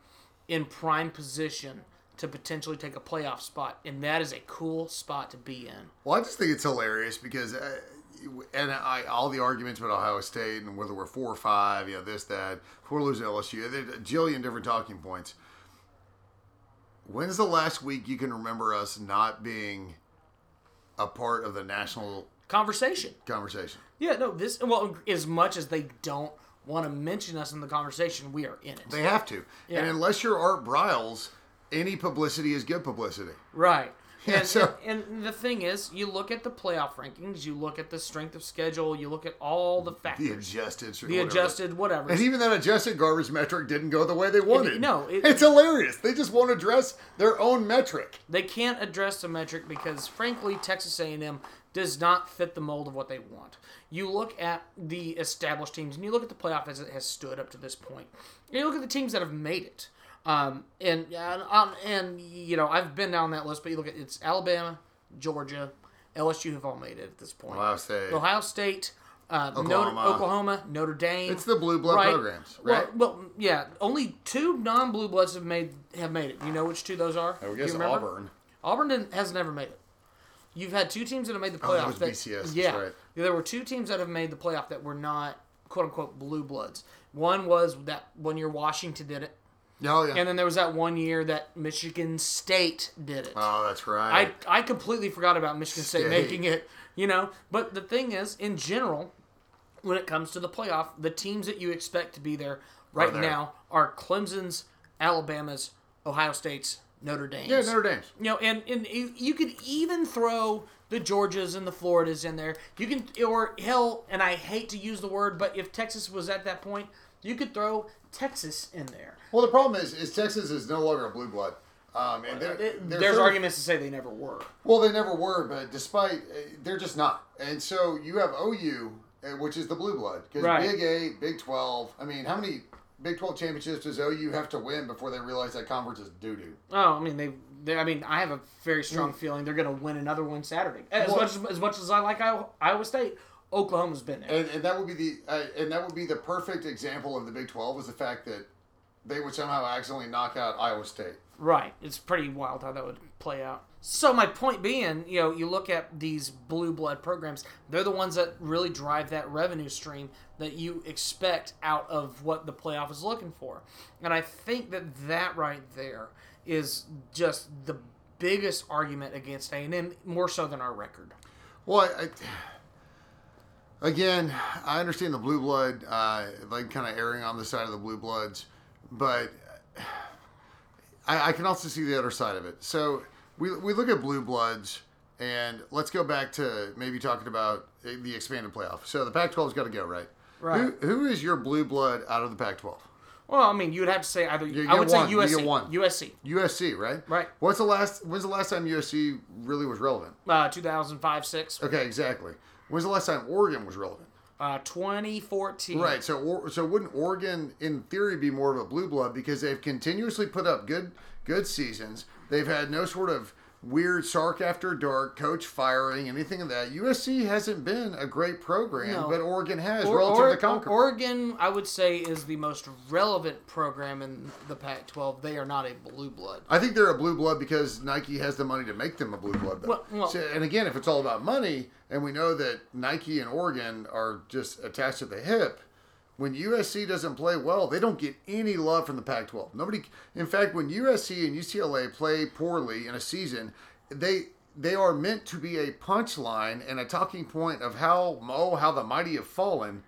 [0.48, 1.82] in prime position
[2.18, 5.90] to potentially take a playoff spot, and that is a cool spot to be in.
[6.04, 7.80] Well, I just think it's hilarious because, uh,
[8.54, 11.96] and I all the arguments about Ohio State and whether we're four or five, you
[11.96, 12.60] know, this that,
[12.90, 15.34] we're losing LSU, there's a jillion different talking points.
[17.06, 19.96] When's the last week you can remember us not being
[20.98, 23.16] a part of the national Conversation.
[23.26, 23.82] conversation?
[24.00, 26.32] Yeah, no, this well, as much as they don't
[26.66, 28.84] want to mention us in the conversation, we are in it.
[28.90, 31.30] They have to, and unless you're Art Briles,
[31.72, 33.32] any publicity is good publicity.
[33.54, 33.92] right.
[34.26, 37.54] Yeah, and, so- and, and the thing is, you look at the playoff rankings, you
[37.56, 41.20] look at the strength of schedule, you look at all the factors, The adjusted, the
[41.20, 42.10] adjusted, whatever.
[42.10, 44.80] And even that adjusted garbage metric didn't go the way they wanted.
[44.82, 45.98] no, it- it's hilarious.
[45.98, 48.20] They just won't address their own metric.
[48.30, 51.42] they can't address the metric because, frankly, Texas A&M
[51.74, 53.58] does not fit the mold of what they want.
[53.90, 57.04] You look at the established teams, and you look at the playoff as it has
[57.06, 58.08] stood up to this point.
[58.52, 59.90] You look at the teams that have made it.
[60.26, 63.88] Um, and and, um, and you know I've been down that list, but you look
[63.88, 64.80] at it's Alabama,
[65.20, 65.72] Georgia,
[66.16, 67.56] LSU have all made it at this point.
[67.56, 68.14] Ohio State.
[68.14, 68.92] Ohio State,
[69.30, 70.02] uh, Notre, Oklahoma.
[70.08, 71.32] Oklahoma, Notre Dame.
[71.32, 72.14] It's the blue blood right?
[72.14, 72.96] programs, right?
[72.96, 73.66] Well, well, yeah.
[73.82, 76.38] Only two non-blue bloods have made have made it.
[76.46, 77.38] You know which two those are?
[77.42, 77.76] I guess?
[77.76, 78.30] Auburn.
[78.64, 79.80] Auburn didn't, has never made it.
[80.56, 81.88] You've had two teams that have made the playoff.
[81.88, 82.92] Oh, that was BCS, that's Yeah, right.
[83.16, 86.44] there were two teams that have made the playoff that were not quote unquote blue
[86.44, 86.84] bloods.
[87.12, 89.36] One was that one year Washington did it,
[89.86, 90.16] Oh yeah.
[90.16, 93.34] and then there was that one year that Michigan State did it.
[93.36, 94.34] oh, that's right.
[94.48, 96.10] I I completely forgot about Michigan State, State.
[96.10, 96.70] making it.
[96.96, 99.12] You know, but the thing is, in general,
[99.82, 102.60] when it comes to the playoff, the teams that you expect to be there
[102.94, 103.22] right there.
[103.22, 104.66] now are Clemson's,
[105.00, 105.72] Alabama's,
[106.06, 107.50] Ohio State's, Notre Dame's.
[107.50, 108.12] yeah, Notre Dame's.
[108.20, 112.56] You know, and, and you could even throw the Georgias and the Floridas in there.
[112.78, 116.30] You can, or hell, and I hate to use the word, but if Texas was
[116.30, 116.88] at that point,
[117.24, 119.16] you could throw Texas in there.
[119.32, 121.56] Well, the problem is, is Texas is no longer a blue blood.
[121.96, 124.42] Um, and they're, they're there's arguments to say they never were.
[124.64, 127.24] Well, they never were, but despite uh, they're just not.
[127.40, 128.92] And so you have OU,
[129.24, 130.72] uh, which is the blue blood, because Right.
[130.72, 131.92] Big Eight, Big Twelve.
[132.00, 132.62] I mean, how many
[133.04, 136.36] Big Twelve championships does OU have to win before they realize that conference is doo
[136.36, 136.54] doo?
[136.72, 137.32] Oh, I mean they,
[137.64, 137.78] they.
[137.78, 140.86] I mean, I have a very strong feeling they're going to win another one Saturday.
[140.92, 143.20] As Well- much as, as much as I like Iowa, Iowa State,
[143.54, 144.30] Oklahoma's been there.
[144.30, 147.26] And, and that would be the uh, and that would be the perfect example of
[147.26, 148.48] the Big Twelve is the fact that
[149.06, 151.16] they would somehow accidentally knock out Iowa State.
[151.38, 151.74] Right.
[151.82, 153.66] It's pretty wild how that would play out.
[153.82, 157.92] So my point being, you know, you look at these blue blood programs, they're the
[157.92, 162.90] ones that really drive that revenue stream that you expect out of what the playoff
[162.92, 163.62] is looking for.
[164.02, 166.08] And I think that that right there
[166.46, 167.78] is just the
[168.20, 171.12] biggest argument against A&M more so than our record.
[171.66, 172.10] Well, I, I,
[173.84, 174.34] again,
[174.66, 177.78] I understand the blue blood, uh, like kind of erring on the side of the
[177.78, 178.48] blue bloods,
[178.92, 179.32] but
[181.08, 182.64] I, I can also see the other side of it.
[182.64, 183.04] So
[183.38, 184.82] we, we look at blue bloods,
[185.20, 188.86] and let's go back to maybe talking about the expanded playoff.
[188.86, 190.08] So the Pac-12's got to go, right?
[190.40, 190.74] Right.
[190.82, 192.78] Who, who is your blue blood out of the Pac-12?
[193.28, 195.08] Well, I mean, you would have to say either You I would one.
[195.08, 195.46] say USC.
[195.46, 195.72] one.
[195.72, 196.12] USC.
[196.26, 197.08] USC, right?
[197.10, 197.28] Right.
[197.40, 198.06] What's the last?
[198.06, 200.14] When's the last time USC really was relevant?
[200.28, 201.64] Uh, 2005 6.
[201.64, 202.34] Okay, exactly.
[202.70, 204.10] When's the last time Oregon was relevant?
[204.40, 205.80] Uh, 2014.
[205.80, 206.04] Right.
[206.04, 209.62] So, or, so wouldn't Oregon, in theory, be more of a blue blood because they've
[209.62, 210.92] continuously put up good,
[211.24, 212.06] good seasons.
[212.30, 213.34] They've had no sort of
[213.64, 216.72] weird Sark after dark, coach firing, anything of that.
[216.74, 219.08] USC hasn't been a great program, No.
[219.10, 220.72] but Oregon has Or- relative or- to Concord.
[220.72, 225.22] Oregon, I would say, is the most relevant program in the Pac-12.
[225.22, 226.42] They are not a blue blood.
[226.50, 229.18] I think they're a blue blood because Nike has the money to make them a
[229.18, 229.66] blue blood.
[229.66, 233.20] Well- well- So- and again, if it's all about money, and we know that Nike
[233.20, 235.60] and Oregon are just attached to the hip,
[236.18, 239.54] when USC doesn't play well, they don't get any love from the Pac-12.
[239.56, 239.84] Nobody.
[240.16, 243.54] In fact, when USC and UCLA play poorly in a season,
[243.90, 248.56] they they are meant to be a punchline and a talking point of how oh
[248.56, 249.84] how the mighty have fallen.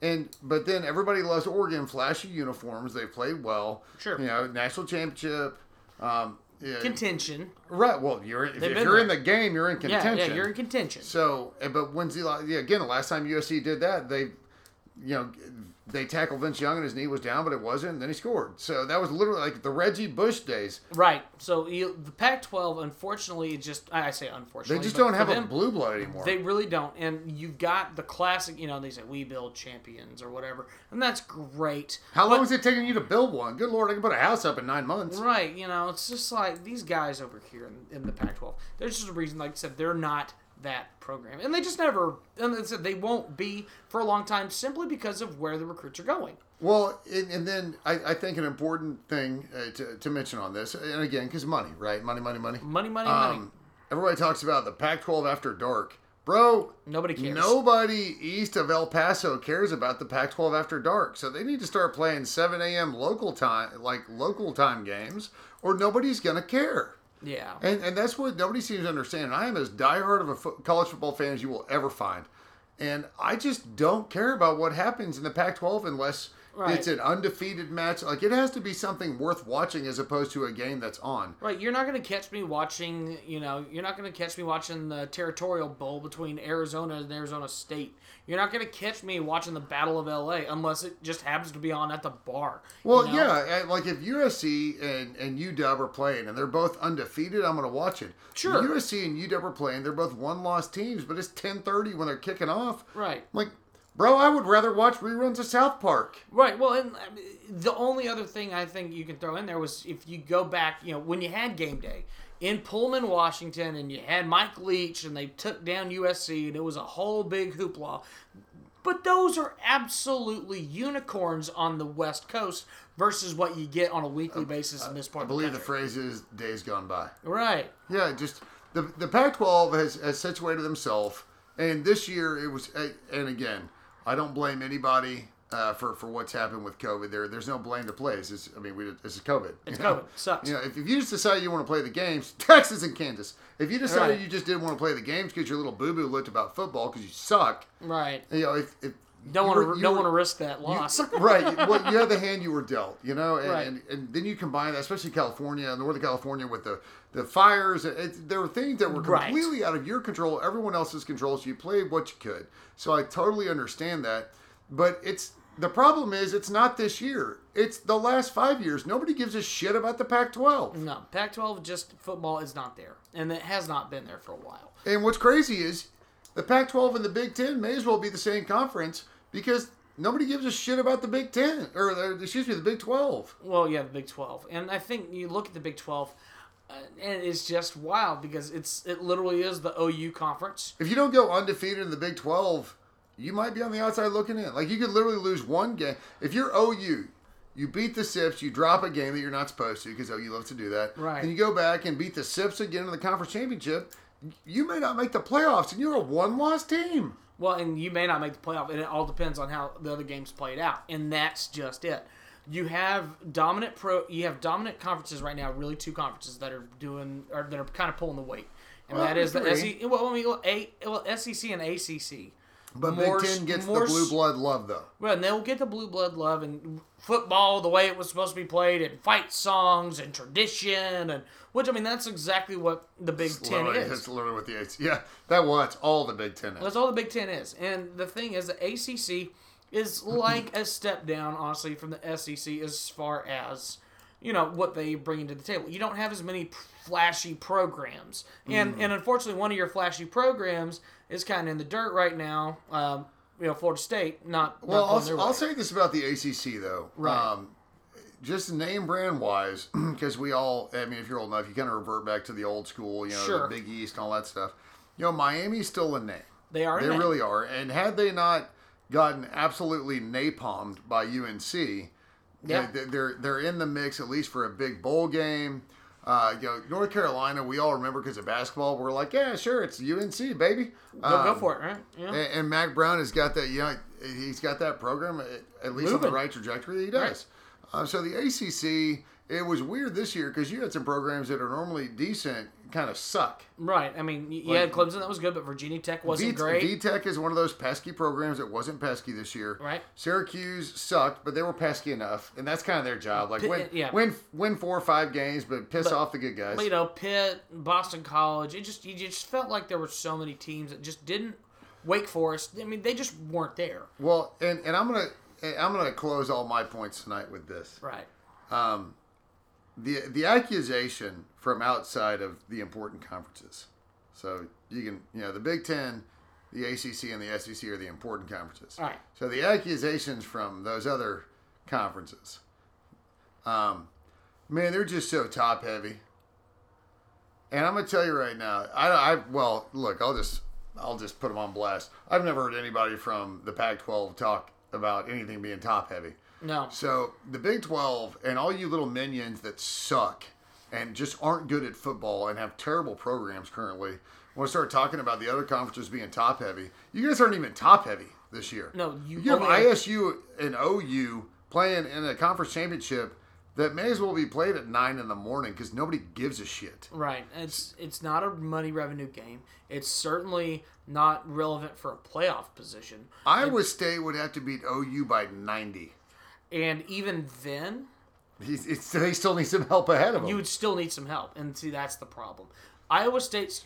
[0.00, 2.94] And but then everybody loves Oregon, flashy uniforms.
[2.94, 3.82] They played well.
[3.98, 4.20] Sure.
[4.20, 5.58] You know, national championship.
[6.00, 7.50] Um, yeah, Contention.
[7.68, 8.00] Right.
[8.00, 10.18] Well, you're if, if you're in the game, you're in contention.
[10.18, 11.02] yeah, yeah, you're in contention.
[11.02, 14.28] So, eh, but when's the yeah again the last time USC did that they,
[15.04, 15.30] you know,
[15.90, 17.92] they tackled Vince Young and his knee was down, but it wasn't.
[17.94, 18.60] And then he scored.
[18.60, 20.80] So that was literally like the Reggie Bush days.
[20.94, 21.22] Right.
[21.38, 25.70] So you, the Pac-12, unfortunately, just I say unfortunately, They just don't have a blue
[25.72, 26.24] blood anymore.
[26.24, 26.92] They really don't.
[26.98, 31.00] And you've got the classic, you know, they say we build champions or whatever, and
[31.00, 32.00] that's great.
[32.12, 33.56] How But- long is it taking you to build one?
[33.56, 35.16] Good lord, I can put a house up in nine months.
[35.18, 38.54] Right, you know, it's just like these guys over here in, in the Pac-12.
[38.76, 42.16] There's just a reason, like I said, they're not that program, and they just never,
[42.38, 45.66] and they said they won't be for a long time simply because of where the
[45.66, 46.36] recruits are going.
[46.60, 50.52] Well, and, and then I, I think an important thing uh, to, to mention on
[50.52, 52.02] this, and again, because money, right?
[52.02, 52.58] Money, money, money.
[52.60, 53.38] Money, money, money.
[53.38, 53.52] Um,
[53.92, 56.72] everybody talks about the Pac-12 after dark, bro.
[56.84, 57.36] Nobody cares.
[57.36, 61.66] Nobody east of El Paso cares about the Pac-12 after dark, so they need to
[61.66, 62.92] start playing 7 a.m.
[62.92, 65.30] local time, like local time games,
[65.62, 66.96] or nobody's gonna care.
[67.22, 67.54] Yeah.
[67.62, 69.24] And and that's what nobody seems to understand.
[69.26, 71.90] And I am as diehard of a fo- college football fan as you will ever
[71.90, 72.24] find,
[72.78, 76.76] and I just don't care about what happens in the Pac-12 unless Right.
[76.76, 78.02] it's an undefeated match.
[78.02, 81.36] Like it has to be something worth watching as opposed to a game that's on.
[81.40, 84.36] Right, you're not going to catch me watching, you know, you're not going to catch
[84.36, 87.96] me watching the territorial bowl between Arizona and Arizona State.
[88.26, 91.52] You're not going to catch me watching the Battle of LA unless it just happens
[91.52, 92.60] to be on at the bar.
[92.84, 93.14] you Well, know?
[93.14, 97.68] yeah, like if USC and, and UW are playing and they're both undefeated, I'm going
[97.68, 98.10] to watch it.
[98.34, 98.60] Sure.
[98.62, 102.48] USC and UW are playing; they're both one-loss teams, but it's 10:30 when they're kicking
[102.48, 102.84] off.
[102.94, 103.24] Right.
[103.32, 103.48] Like,
[103.98, 106.18] bro, I would rather watch reruns of South Park.
[106.30, 106.58] Right.
[106.58, 106.92] Well, and
[107.50, 110.44] the only other thing I think you can throw in there was if you go
[110.44, 112.04] back, you know, when you had game day
[112.40, 116.62] in Pullman, Washington, and you had Mike Leach, and they took down USC, and it
[116.62, 118.02] was a whole big hoopla.
[118.84, 122.64] But those are absolutely unicorns on the West Coast
[122.96, 125.34] versus what you get on a weekly uh, basis in this part I of the
[125.34, 125.80] believe the country.
[125.80, 127.70] phrase is "days gone by." Right.
[127.90, 128.40] Yeah, just
[128.74, 131.24] the the Pac-12 has has situated themselves,
[131.58, 132.70] and this year it was.
[133.12, 133.68] And again,
[134.08, 137.10] I don't blame anybody uh, for for what's happened with COVID.
[137.10, 138.30] There, there's no blame to place.
[138.30, 139.52] It's, I mean, we, this is COVID.
[139.66, 139.96] It's you know?
[139.96, 140.04] COVID.
[140.16, 140.48] Sucks.
[140.48, 142.96] You know, if, if you just decide you want to play the games, Texas and
[142.96, 143.34] Kansas.
[143.58, 144.20] If you decided Right.
[144.20, 146.54] you just didn't want to play the games because your little boo boo looked about
[146.56, 148.22] football because you suck, Right.
[148.32, 148.92] you know, if, if
[149.32, 151.00] Don't you want to don't want to risk that loss.
[151.18, 151.56] right.
[151.68, 153.66] Well, you have the hand you were dealt, you know, and, Right.
[153.66, 156.80] and, and then you combine that, especially California, Northern California, with the
[157.12, 157.84] the fires.
[157.84, 159.26] It, there were things that were Right.
[159.26, 161.36] completely out of your control, everyone else's control.
[161.36, 162.46] So you played what you could.
[162.76, 164.30] So I totally understand that,
[164.70, 167.38] but it's the problem is it's not this year.
[167.54, 168.86] It's the last five years.
[168.86, 170.76] Nobody gives a shit about the Pac-12.
[170.76, 174.36] no, Pac-12 just football is not there, and it has not been there for a
[174.36, 174.72] while.
[174.86, 175.88] And what's crazy is
[176.38, 180.24] the Pac-12 and the Big Ten may as well be the same conference because nobody
[180.24, 183.34] gives a shit about the Big Ten or excuse me, the Big 12.
[183.42, 186.14] Well, yeah, the Big Twelve, and I think you look at the Big Twelve,
[186.70, 190.74] uh, and it's just wild because it's it literally is the OU conference.
[190.78, 192.76] If you don't go undefeated in the Big 12,
[193.16, 194.54] you might be on the outside looking in.
[194.54, 195.96] Like you could literally lose one game.
[196.20, 197.08] If you're OU,
[197.56, 200.32] you beat the Sips, you drop a game that you're not supposed to because OU
[200.32, 200.96] loves to do that.
[200.96, 201.20] Right.
[201.20, 203.92] And you go back and beat the Sips again in the conference championship.
[204.44, 207.14] You may not make the playoffs, and you're a one-loss team.
[207.38, 209.92] Well, and you may not make the playoff, and it all depends on how the
[209.92, 212.04] other games played out, and that's just it.
[212.50, 214.04] You have dominant pro.
[214.08, 215.52] You have dominant conferences right now.
[215.52, 218.48] Really, two conferences that are doing or that are kind of pulling the weight,
[218.88, 219.54] and Well, that is the.
[219.54, 219.82] SEC.
[219.82, 222.32] Well, I mean, well, a, well, SEC and ACC.
[222.74, 224.84] But More Big Ten gets more the blue blood love, though.
[225.00, 228.34] Well, and they'll get the blue blood love and football the way it was supposed
[228.34, 232.88] to be played, and fight songs and tradition, and which I mean that's exactly what
[233.00, 233.88] the Big Ten is.
[233.88, 234.84] That's literally what the AC.
[234.84, 236.62] Yeah, that that's all the Big Ten is.
[236.62, 237.54] That's all the Big Ten is.
[237.60, 239.30] And the thing is, the ACC
[239.72, 243.78] is like a step down, honestly, from the SEC as far as
[244.20, 245.68] you know what they bring into the table.
[245.68, 246.50] You don't have as many
[246.84, 251.64] flashy programs, and and unfortunately, one of your flashy programs is kind of in the
[251.64, 252.58] dirt right now.
[252.70, 253.06] Um,
[253.40, 254.58] you know Florida State not.
[254.66, 256.90] Well, not I'll, I'll say this about the ACC though.
[256.96, 257.16] Right.
[257.16, 257.48] Um,
[258.22, 261.68] just name brand wise, because we all, I mean, if you're old enough, you kind
[261.68, 263.48] of revert back to the old school, you know, Sure.
[263.48, 264.52] the Big East and all that stuff.
[264.96, 266.16] You know, Miami's still a name.
[266.50, 266.80] they are.
[266.80, 267.44] They really are.
[267.44, 268.50] And had they not
[268.90, 271.90] gotten absolutely napalmed by UNC,
[272.46, 272.68] Yeah.
[272.72, 275.62] they- they're they're in the mix at least for a big bowl game.
[276.04, 278.78] Uh, you know, North Carolina, we all remember because of basketball.
[278.78, 280.70] We're like, yeah, sure, it's UNC, baby.
[280.94, 281.76] Go, go Um, for it, right?
[281.98, 282.06] Yeah.
[282.06, 285.26] and, and Mack Brown has got that, you know, he's got that program at,
[285.62, 286.86] at least on the right trajectory.
[286.86, 287.26] He does.
[287.74, 291.42] Uh, so the ACC, it was weird this year because you had some programs that
[291.42, 293.42] are normally decent kind of suck.
[293.56, 293.92] Right.
[293.96, 296.80] I mean, you had Clemson that was good, but Virginia Tech wasn't V- great.
[296.80, 299.58] VTech is one of those pesky programs that wasn't pesky this year.
[299.60, 299.82] Right.
[299.94, 303.30] Syracuse sucked, but they were pesky enough, and that's kind of their job.
[303.30, 303.90] Like win, yeah.
[303.90, 306.56] win, win four or five games, but piss off the good guys.
[306.56, 308.54] But, you know, Pitt, Boston College.
[308.54, 311.36] It just you just felt like there were so many teams that just didn't.
[311.84, 312.56] Wake Forest.
[312.60, 313.82] I mean, they just weren't there.
[314.00, 315.06] Well, and, and I'm gonna
[315.58, 317.78] I'm gonna close all my points tonight with this.
[317.80, 318.04] Right.
[318.50, 318.94] Um,
[319.76, 323.68] the the accusation from outside of the important conferences.
[324.12, 326.04] So you can you know the Big Ten,
[326.52, 328.78] the ACC, and the SEC are the important conferences.
[328.78, 328.98] All right.
[329.18, 331.24] So the accusations from those other
[331.66, 332.40] conferences,
[333.46, 333.88] um,
[334.50, 335.96] man, they're just so top heavy.
[337.50, 340.42] And I'm gonna tell you right now, I, I well look, I'll just
[340.78, 341.90] I'll just put them on blast.
[342.10, 346.12] I've never heard anybody from the Pac-12 talk about anything being top heavy.
[346.42, 346.68] No.
[346.70, 350.24] So the Big 12 and all you little minions that suck
[350.72, 353.98] and just aren't good at football and have terrible programs currently
[354.34, 356.70] When to start talking about the other conferences being top heavy.
[356.92, 358.70] You guys aren't even top heavy this year.
[358.74, 363.18] No, you You have ISU and OU playing in a conference championship
[363.56, 366.44] that may as well be played at nine in the morning because nobody gives a
[366.44, 366.88] shit.
[366.92, 367.24] Right.
[367.36, 369.40] It's it's not a money revenue game.
[369.68, 373.08] It's certainly not relevant for a playoff position.
[373.26, 375.92] Iowa State would have to beat OU by 90.
[376.52, 377.86] And even then,
[378.42, 380.26] He's, it's, they still need some help ahead of them.
[380.28, 381.36] you would still need some help.
[381.36, 382.48] And see, that's the problem.
[382.90, 383.64] Iowa State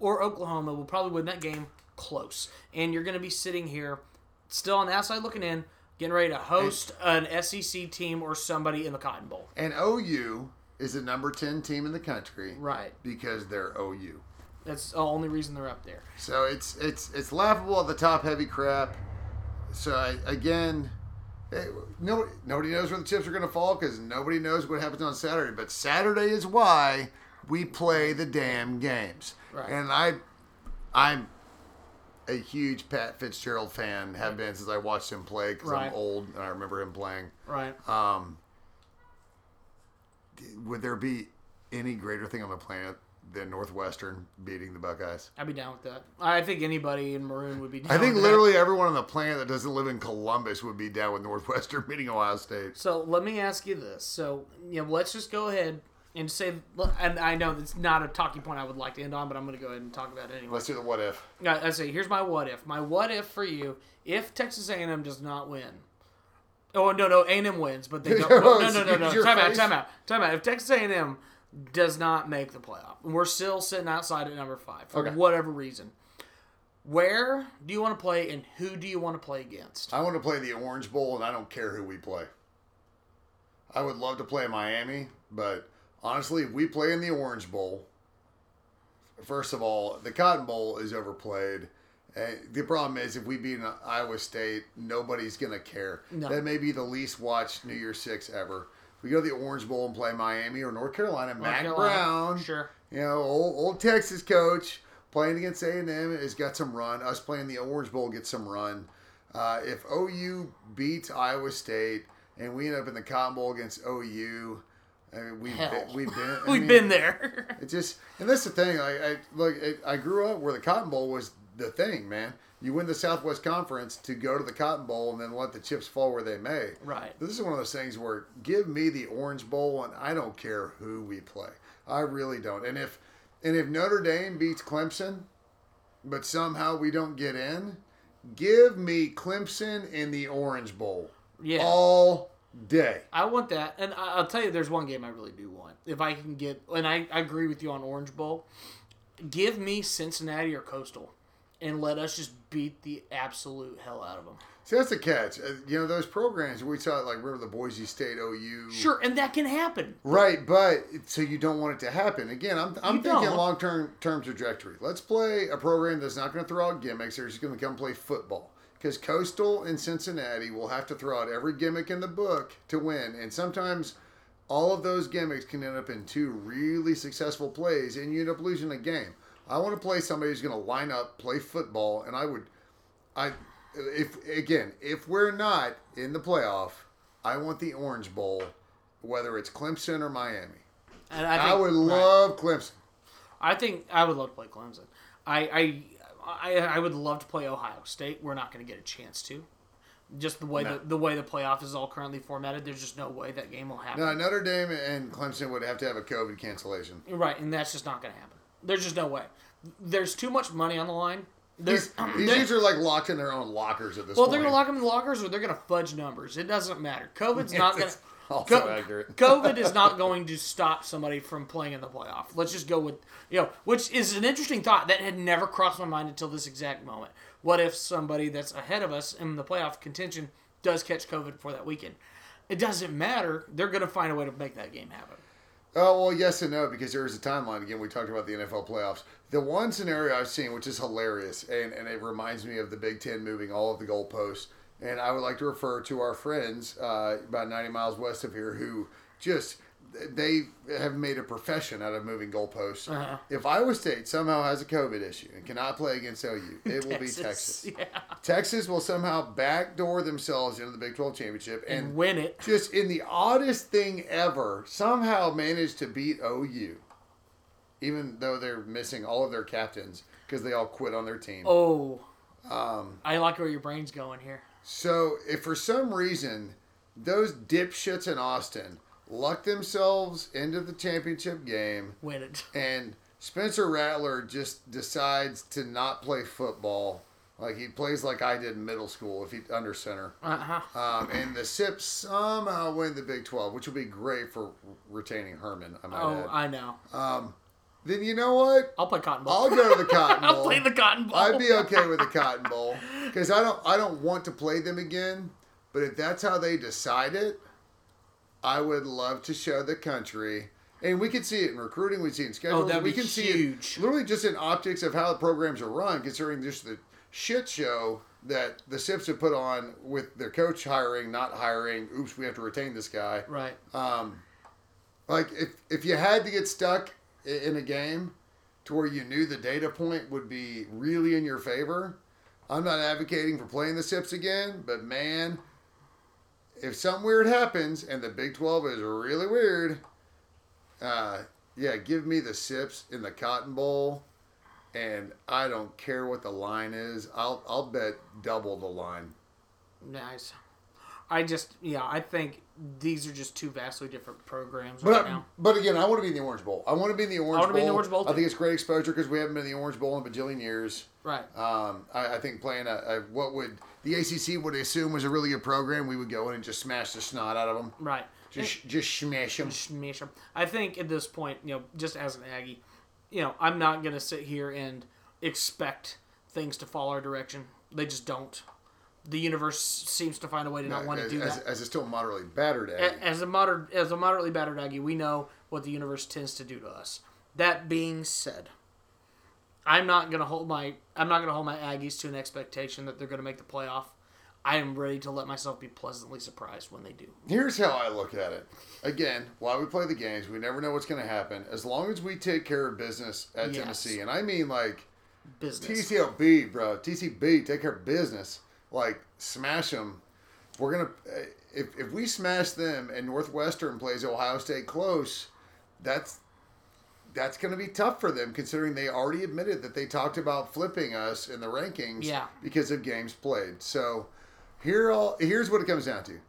[0.00, 2.48] or Oklahoma will probably win that game close.
[2.74, 4.00] And you're going to be sitting here
[4.48, 5.64] still on the outside looking in,
[5.98, 9.48] getting ready to host an SEC team or somebody in the Cotton Bowl.
[9.56, 12.56] and OU is the number 10 team in the country.
[12.58, 12.92] Right.
[13.02, 14.20] because they're OU.
[14.64, 16.02] That's the only reason they're up there.
[16.18, 18.94] So it's it's it's laughable at the top heavy crap.
[19.72, 20.90] So I, again,
[21.52, 21.64] eh,
[22.00, 25.02] no, nobody knows where the chips are going to fall because nobody knows what happens
[25.02, 25.52] on Saturday.
[25.54, 27.10] But Saturday is why
[27.48, 29.34] we play the damn games.
[29.52, 29.68] Right.
[29.70, 30.14] And I,
[30.94, 31.28] I'm
[32.28, 34.14] a huge Pat Fitzgerald fan.
[34.14, 35.86] Have been since I watched him play because Right.
[35.88, 37.26] I'm old and I remember him playing.
[37.46, 37.74] Right.
[37.88, 38.38] Um,
[40.64, 41.28] would there be
[41.72, 42.96] any greater thing on the planet
[43.32, 45.30] than Northwestern beating the Buckeyes?
[45.38, 46.02] I'd be down with that.
[46.20, 48.28] I think anybody in maroon would be down I think with that.
[48.28, 51.84] literally everyone on the planet that doesn't live in Columbus would be down with Northwestern
[51.88, 52.76] beating Ohio State.
[52.76, 54.04] So let me ask you this.
[54.04, 55.80] So you know, let's just go ahead
[56.14, 56.54] and say,
[56.98, 59.36] and I know it's not a talking point I would like to end on, but
[59.36, 60.54] I'm going to go ahead and talk about it anyway.
[60.54, 61.22] Let's do the what if.
[61.46, 62.66] I say, here's my what if.
[62.66, 65.84] My what if for you: if Texas A&M does not win.
[66.74, 68.30] Oh no no A&M wins, but they don't.
[68.30, 69.12] No no no no.
[69.12, 69.22] no.
[69.22, 70.34] Time out time out time out.
[70.34, 71.18] If Texas A&M
[71.72, 75.14] does not make the playoff, we're still sitting outside at number five for Okay.
[75.16, 75.90] whatever reason.
[76.84, 79.92] Where do you want to play, and who do you want to play against?
[79.92, 82.24] I want to play the Orange Bowl, and I don't care who we play.
[83.74, 85.68] I would love to play Miami, but
[86.02, 87.84] honestly, if we play in the Orange Bowl,
[89.22, 91.68] first of all, the Cotton Bowl is overplayed.
[92.16, 96.02] And the problem is, if we beat an Iowa State, nobody's going to care.
[96.10, 96.28] No.
[96.28, 98.66] That may be the least watched New Year's Six ever.
[99.02, 102.38] We go to the Orange Bowl and play Miami or North Carolina, Matt Carolina, Brown,
[102.38, 102.70] sure.
[102.90, 104.80] you know, old, old Texas coach
[105.10, 107.02] playing against A and M has got some run.
[107.02, 108.86] Us playing the Orange Bowl gets some run.
[109.34, 112.04] Uh, if OU beats Iowa State
[112.38, 114.62] and we end up in the Cotton Bowl against OU,
[115.12, 115.70] I mean, we've Hell.
[115.70, 117.46] been, we've been I We've mean, been there.
[117.60, 118.78] It just and that's the thing.
[118.78, 119.56] I, I look.
[119.62, 121.30] I, I grew up where the Cotton Bowl was
[121.60, 122.34] the thing, man.
[122.62, 125.60] You win the Southwest Conference to go to the Cotton Bowl and then let the
[125.60, 126.70] chips fall where they may.
[126.84, 127.18] Right.
[127.20, 130.36] This is one of those things where give me the Orange Bowl and I don't
[130.36, 131.48] care who we play.
[131.88, 132.66] I really don't.
[132.66, 132.98] And if
[133.42, 135.20] and if Notre Dame beats Clemson,
[136.04, 137.78] but somehow we don't get in,
[138.36, 141.10] give me Clemson in the Orange Bowl
[141.42, 141.60] Yeah.
[141.62, 142.30] all
[142.68, 143.00] day.
[143.12, 145.76] I want that, and I'll tell you, there's one game I really do want.
[145.86, 148.44] If I can get, and I, I agree with you on Orange Bowl,
[149.30, 151.14] give me Cincinnati or Coastal,
[151.60, 154.34] and let us just beat the absolute hell out of them.
[154.64, 155.40] See, that's the catch.
[155.40, 158.70] Uh, you know, those programs we saw, like remember the Boise State OU.
[158.70, 159.94] Sure, and that can happen.
[160.04, 162.30] Right, but so you don't want it to happen.
[162.30, 164.76] Again, I'm, I'm You thinking long term term trajectory.
[164.80, 167.16] Let's play a program that's not going to throw out gimmicks.
[167.16, 168.50] They're just going to come play football.
[168.74, 172.78] because Coastal and Cincinnati will have to throw out every gimmick in the book to
[172.78, 173.94] win, and sometimes
[174.48, 178.30] all of those gimmicks can end up in two really successful plays, and you end
[178.30, 179.14] up losing a game.
[179.50, 182.44] I want to play somebody who's going to line up, play football, and I would,
[183.16, 183.32] I,
[183.74, 186.70] if again, if we're not in the playoff,
[187.24, 188.44] I want the Orange Bowl,
[189.02, 190.54] whether it's Clemson or Miami.
[191.10, 191.96] And I, I, think, would right.
[191.96, 192.70] love Clemson.
[193.40, 194.84] I think I would love to play Clemson.
[195.26, 195.82] I, I
[196.26, 198.20] I I would love to play Ohio State.
[198.22, 199.44] We're not going to get a chance to.
[200.18, 200.78] Just the way No.
[200.78, 203.68] the, the way the playoff is all currently formatted, there's just no way that game
[203.68, 204.04] will happen.
[204.04, 207.02] No, Notre Dame and Clemson would have to have a COVID cancellation.
[207.08, 208.36] Right, and that's just not going to happen.
[208.62, 209.22] There's just no way.
[209.80, 211.26] There's too much money on the line.
[211.58, 214.32] There's, These, these dudes are like locked in their own lockers at this well, point.
[214.32, 216.36] they're going to lock them in the lockers or they're going to fudge numbers.
[216.36, 217.10] It doesn't matter.
[217.14, 217.96] COVID's not going to.
[218.30, 219.16] Also Co- accurate.
[219.16, 222.26] COVID is not going to stop somebody from playing in the playoff.
[222.36, 222.94] Let's just go with
[223.28, 226.46] you know, which is an interesting thought that had never crossed my mind until this
[226.46, 227.10] exact moment.
[227.42, 230.30] What if somebody that's ahead of us in the playoff contention
[230.62, 231.96] does catch COVID for that weekend?
[232.48, 233.46] It doesn't matter.
[233.52, 235.16] They're going to find a way to make that game happen.
[235.76, 237.62] Oh well, yes and no because there is a timeline.
[237.62, 239.04] Again, we talked about the NFL playoffs.
[239.30, 242.76] The one scenario I've seen, which is hilarious, and, and it reminds me of the
[242.76, 244.46] Big Ten moving all of the goalposts.
[244.82, 248.32] And I would like to refer to our friends uh, about 90 miles west of
[248.32, 248.88] here who
[249.20, 249.56] just
[250.10, 250.42] they
[250.78, 252.88] have made a profession out of moving goalposts.
[252.90, 253.16] Uh-huh.
[253.28, 256.98] If Iowa State somehow has a COVID issue and cannot play against OU, it will
[256.98, 257.66] be Texas.
[257.76, 257.84] Yeah.
[258.22, 262.38] Texas will somehow backdoor themselves into the Big 12 championship and And win it.
[262.40, 266.76] just in the oddest thing ever, somehow managed to beat OU,
[267.80, 271.44] even though they're missing all of their captains because they all quit on their team.
[271.46, 272.00] Oh,
[272.48, 274.42] Um, I like where your brain's going here.
[274.62, 276.54] so if for some reason
[276.96, 278.78] those dipshits in Austin
[279.10, 282.44] luck themselves into the championship game Win it.
[282.54, 287.02] and Spencer Rattler just decides to not play football,
[287.38, 290.14] like he plays like I did in middle school if he under center.
[290.22, 290.78] Uh huh.
[290.80, 294.52] Um, and the Sips somehow win the Big 12, which will be great for
[294.88, 296.26] retaining Herman, I might Oh, add.
[296.30, 296.74] I know.
[296.94, 297.34] Um,
[297.84, 298.74] then you know what?
[298.78, 299.32] I'll play Cotton Bowl.
[299.34, 300.36] I'll go to the Cotton Bowl.
[300.36, 301.16] I'll play the Cotton Bowl.
[301.18, 304.60] I'd be okay with the Cotton Bowl because I don't I don't want to play
[304.60, 305.30] them again.
[305.72, 307.38] But if that's how they decide it,
[308.42, 310.50] I would love to show the country.
[310.82, 312.02] And we can see it in recruiting.
[312.02, 312.64] We see it in schedules.
[312.64, 315.60] Oh, that'd we be can see it literally just in optics of how the programs
[315.60, 316.78] are run, considering just the
[317.10, 321.88] shit show that the Sips have put on with their coach hiring, not hiring.
[321.98, 323.24] Oops, we have to retain this guy.
[323.28, 323.54] Right.
[323.74, 324.22] Um,
[325.08, 328.12] like if if you had to get stuck in a game
[328.64, 331.98] to where you knew the data point would be really in your favor,
[332.48, 335.38] I'm not advocating for playing the Sips again, but man,
[336.62, 339.80] if something weird happens and the Big 12 is really weird,
[340.80, 341.22] uh,
[341.56, 344.02] yeah, give me the Sips in the Cotton Bowl,
[344.74, 347.08] and I don't care what the line is.
[347.14, 349.14] I'll I'll bet double the line.
[349.84, 350.32] Nice.
[351.10, 352.40] I just, yeah, I think
[352.78, 355.24] these are just two vastly different programs But right I- now.
[355.38, 356.62] but again, I want to be in the Orange Bowl.
[356.66, 357.54] I want to be in the Orange I wanna Bowl.
[357.54, 359.50] be in the Orange Bowl, I think it's great exposure because we haven't been in
[359.52, 360.86] the Orange Bowl in a bajillion years.
[361.02, 361.24] Right.
[361.36, 365.08] Um, I, I think playing a, a what would the ACC would assume was a
[365.10, 367.72] really good program, we would go in and just smash the snot out of them,
[367.80, 368.04] Right.
[368.30, 369.50] just just smash them.
[369.50, 370.10] Smash 'em.
[370.36, 372.62] I think at this point, you know, just as an Aggie,
[373.10, 374.84] you know, I'm not going to sit here and
[375.22, 375.96] expect
[376.28, 377.46] things to fall our direction.
[377.72, 378.42] They just don't.
[379.08, 381.46] The universe seems to find a way to not want to do as, that.
[381.46, 382.96] as a still moderately battered Aggie.
[383.02, 386.44] As a moder- as a moderately battered Aggie, we know what the universe tends to
[386.44, 387.00] do to us.
[387.36, 388.50] That being said,
[389.66, 392.98] I'm not gonna hold my I'm not gonna hold my Aggies to an expectation that
[392.98, 393.86] they're gonna make the playoff.
[394.44, 397.06] I am ready to let myself be pleasantly surprised when they do.
[397.28, 398.46] Here's how I look at it.
[398.82, 401.44] Again, while we play the games, we never know what's going to happen.
[401.50, 403.56] As long as we take care of business at Yes.
[403.62, 404.86] Tennessee, and I mean like
[405.40, 405.90] Business.
[405.90, 406.78] TCLB, bro.
[406.78, 408.40] TCB, take care of business.
[408.70, 410.00] Like, smash them.
[410.58, 410.92] We're going to,
[411.54, 415.28] if, if we smash them and Northwestern plays Ohio State close,
[415.82, 416.18] that's
[417.12, 420.54] that's going to be tough for them considering they already admitted that they talked about
[420.54, 422.26] flipping us in the rankings Yeah.
[422.40, 423.60] because of games played.
[423.60, 424.06] So
[424.62, 426.20] here all here's what it comes down to.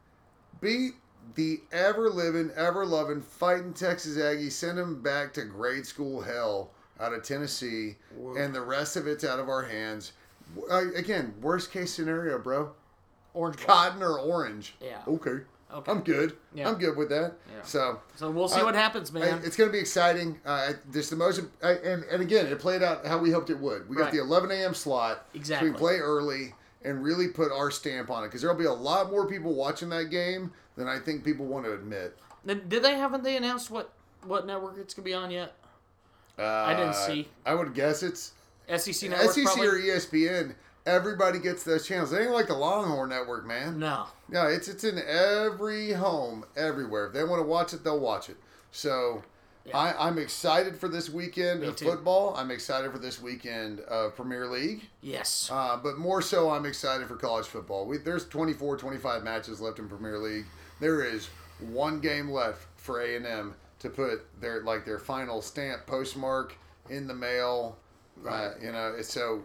[0.60, 0.94] Beat
[1.36, 6.72] the ever living, ever loving, fighting Texas Aggies, send them back to grade school hell
[7.00, 7.98] out of Tennessee,
[8.38, 10.14] and the rest of it's out of our hands.
[10.70, 12.72] Uh, again, worst case scenario, bro.
[13.34, 13.58] Orange.
[13.58, 14.76] Cotton or orange.
[14.82, 14.98] Yeah.
[15.08, 15.40] Okay.
[15.74, 15.90] Okay.
[15.92, 16.36] I'm good.
[16.54, 16.68] Yeah.
[16.68, 17.36] I'm good with that.
[17.50, 17.62] Yeah.
[17.64, 19.42] So So we'll see Uh, what happens, I- man.
[19.46, 20.38] It's going to be exciting.
[20.46, 23.58] Uh, just the most, I, and and again, it played out how we hoped it
[23.60, 23.88] would.
[23.90, 24.14] We got Right.
[24.14, 24.74] the 11 a.m.
[24.74, 25.72] slot, so Exactly.
[25.72, 29.10] we play early and really put our stamp on it because there'll be a lot
[29.12, 32.18] more people watching that game than I think people want to admit.
[32.44, 33.94] Then- Did they haven't they announced what
[34.26, 35.54] what network it's gonna be on yet?
[36.38, 37.30] Uh, I didn't see.
[37.46, 38.34] I would guess it's
[38.78, 39.68] SEC network SEC probably.
[39.68, 40.56] or ESPN.
[40.86, 42.12] everybody gets those channels.
[42.14, 43.80] It ain't like the Longhorn Network, man.
[43.80, 44.06] No.
[44.32, 47.08] Yeah, it's it's in every home, everywhere.
[47.08, 48.38] If they want to watch it, they'll watch it.
[48.72, 49.24] So
[49.74, 51.86] I, I'm excited for this weekend of too.
[51.86, 52.34] football.
[52.36, 54.90] I'm excited for this weekend of Premier League.
[55.02, 55.50] Yes.
[55.52, 57.86] Uh, but more so, I'm excited for college football.
[57.86, 60.46] We, there's 24, 25 matches left in Premier League.
[60.80, 66.56] There is one game left for A&M to put their like their final stamp postmark
[66.90, 67.78] in the mail.
[68.28, 69.44] Uh, you know, it's so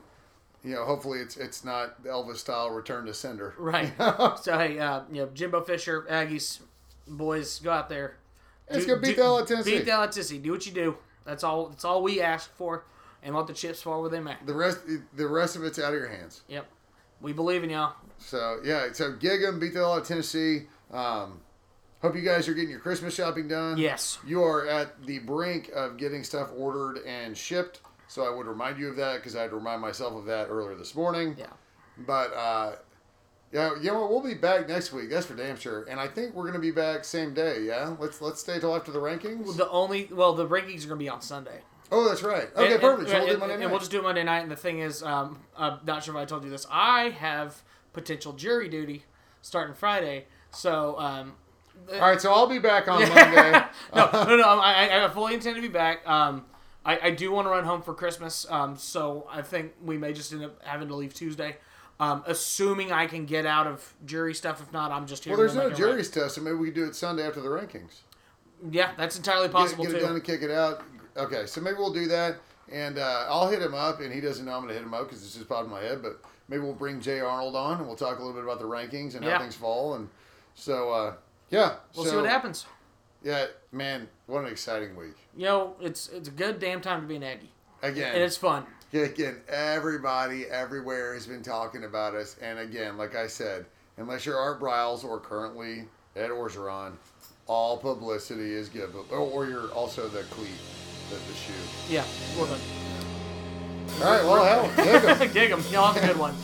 [0.65, 0.85] you know.
[0.85, 3.55] Hopefully, it's it's not Elvis style return to sender.
[3.59, 3.93] Right.
[4.43, 6.61] so hey, uh, you know, Jimbo Fisher, Aggies,
[7.09, 8.17] boys, go out there.
[8.71, 9.77] Let's Do- go beat do- the hell out Tennessee.
[9.79, 10.39] Beat the hell out Tennessee.
[10.39, 10.97] Do what you do.
[11.25, 11.69] That's all.
[11.69, 12.85] That's all we ask for,
[13.23, 14.37] and let the chips fall where they may.
[14.45, 14.81] The rest
[15.15, 16.43] the rest of it's out of your hands.
[16.49, 16.67] Yep.
[17.21, 17.95] We believe in y'all.
[18.19, 20.67] So yeah, so gig 'em, beat the hell out of Tennessee.
[20.93, 21.41] Um,
[22.03, 23.79] hope you guys are getting your Christmas shopping done.
[23.79, 24.19] Yes.
[24.27, 27.81] You are at the brink of getting stuff ordered and shipped.
[28.09, 30.49] So I would remind you of that because I had to remind myself of that
[30.49, 31.35] earlier this morning.
[31.39, 31.47] Yeah.
[31.99, 32.73] But uh,
[33.53, 34.11] yeah, you know what?
[34.11, 35.11] We'll be back next week.
[35.11, 35.85] That's for damn sure.
[35.89, 37.63] And I think we're gonna be back same day.
[37.63, 37.95] Yeah.
[37.99, 39.57] Let's let's stay till after the rankings.
[39.57, 41.61] The only well, the rankings are gonna be on Sunday.
[41.93, 42.49] Oh, that's right.
[42.57, 43.11] Okay, And- perfect.
[43.11, 43.71] And, So we'll do and- Monday and night.
[43.71, 44.41] we'll just do it Monday night.
[44.41, 46.67] And the thing is, um, I'm not sure if I told you this.
[46.71, 49.05] I have potential jury duty
[49.41, 50.27] starting Friday.
[50.51, 51.35] So um,
[51.93, 53.53] All right, so I'll be back on Monday.
[53.95, 54.49] no, no, no.
[54.61, 56.07] I, I- I fully intend to be back.
[56.09, 56.45] Um,
[56.87, 58.47] I, I do want to run home for Christmas.
[58.49, 61.57] Um, so I think we may just end up having to leave Tuesday.
[61.99, 64.61] Um, assuming I can get out of jury stuff.
[64.63, 65.33] If not, I'm just here.
[65.33, 68.01] Well, there's no jury's test, so maybe we can do it Sunday after the rankings.
[68.71, 70.07] Yeah, that's entirely Get, possible get it too.
[70.07, 70.83] done and kick it out.
[71.17, 72.37] Okay, so maybe we'll do that,
[72.71, 74.93] and uh, I'll hit him up, and he doesn't know I'm going to hit him
[74.95, 76.03] up because this just popped in my head.
[76.03, 78.67] But maybe we'll bring Jay Arnold on, and we'll talk a little bit about the
[78.67, 79.33] rankings and Yeah.
[79.37, 80.09] how things fall, and
[80.55, 81.15] so uh,
[81.51, 82.67] yeah, We'll so, see what happens.
[83.23, 87.07] Yeah, man, what an exciting week You know, it's it's a good damn time to
[87.07, 87.51] be an Aggie,
[87.83, 88.15] again.
[88.15, 88.65] and it's fun.
[88.93, 92.37] Again, everybody everywhere has been talking about us.
[92.41, 93.67] And again, like I said,
[93.99, 96.93] unless you're Art Briles or currently Ed Orgeron,
[97.47, 98.91] all publicity is good.
[98.93, 100.49] But, or, or you're also the cleat,
[101.11, 101.53] the, the shoe.
[101.91, 102.05] Yeah,
[102.39, 102.61] we're good.
[104.03, 105.33] All right, well, hell, dig 'em.
[105.33, 105.63] Gig 'em.
[105.71, 106.35] Y'all have a good one.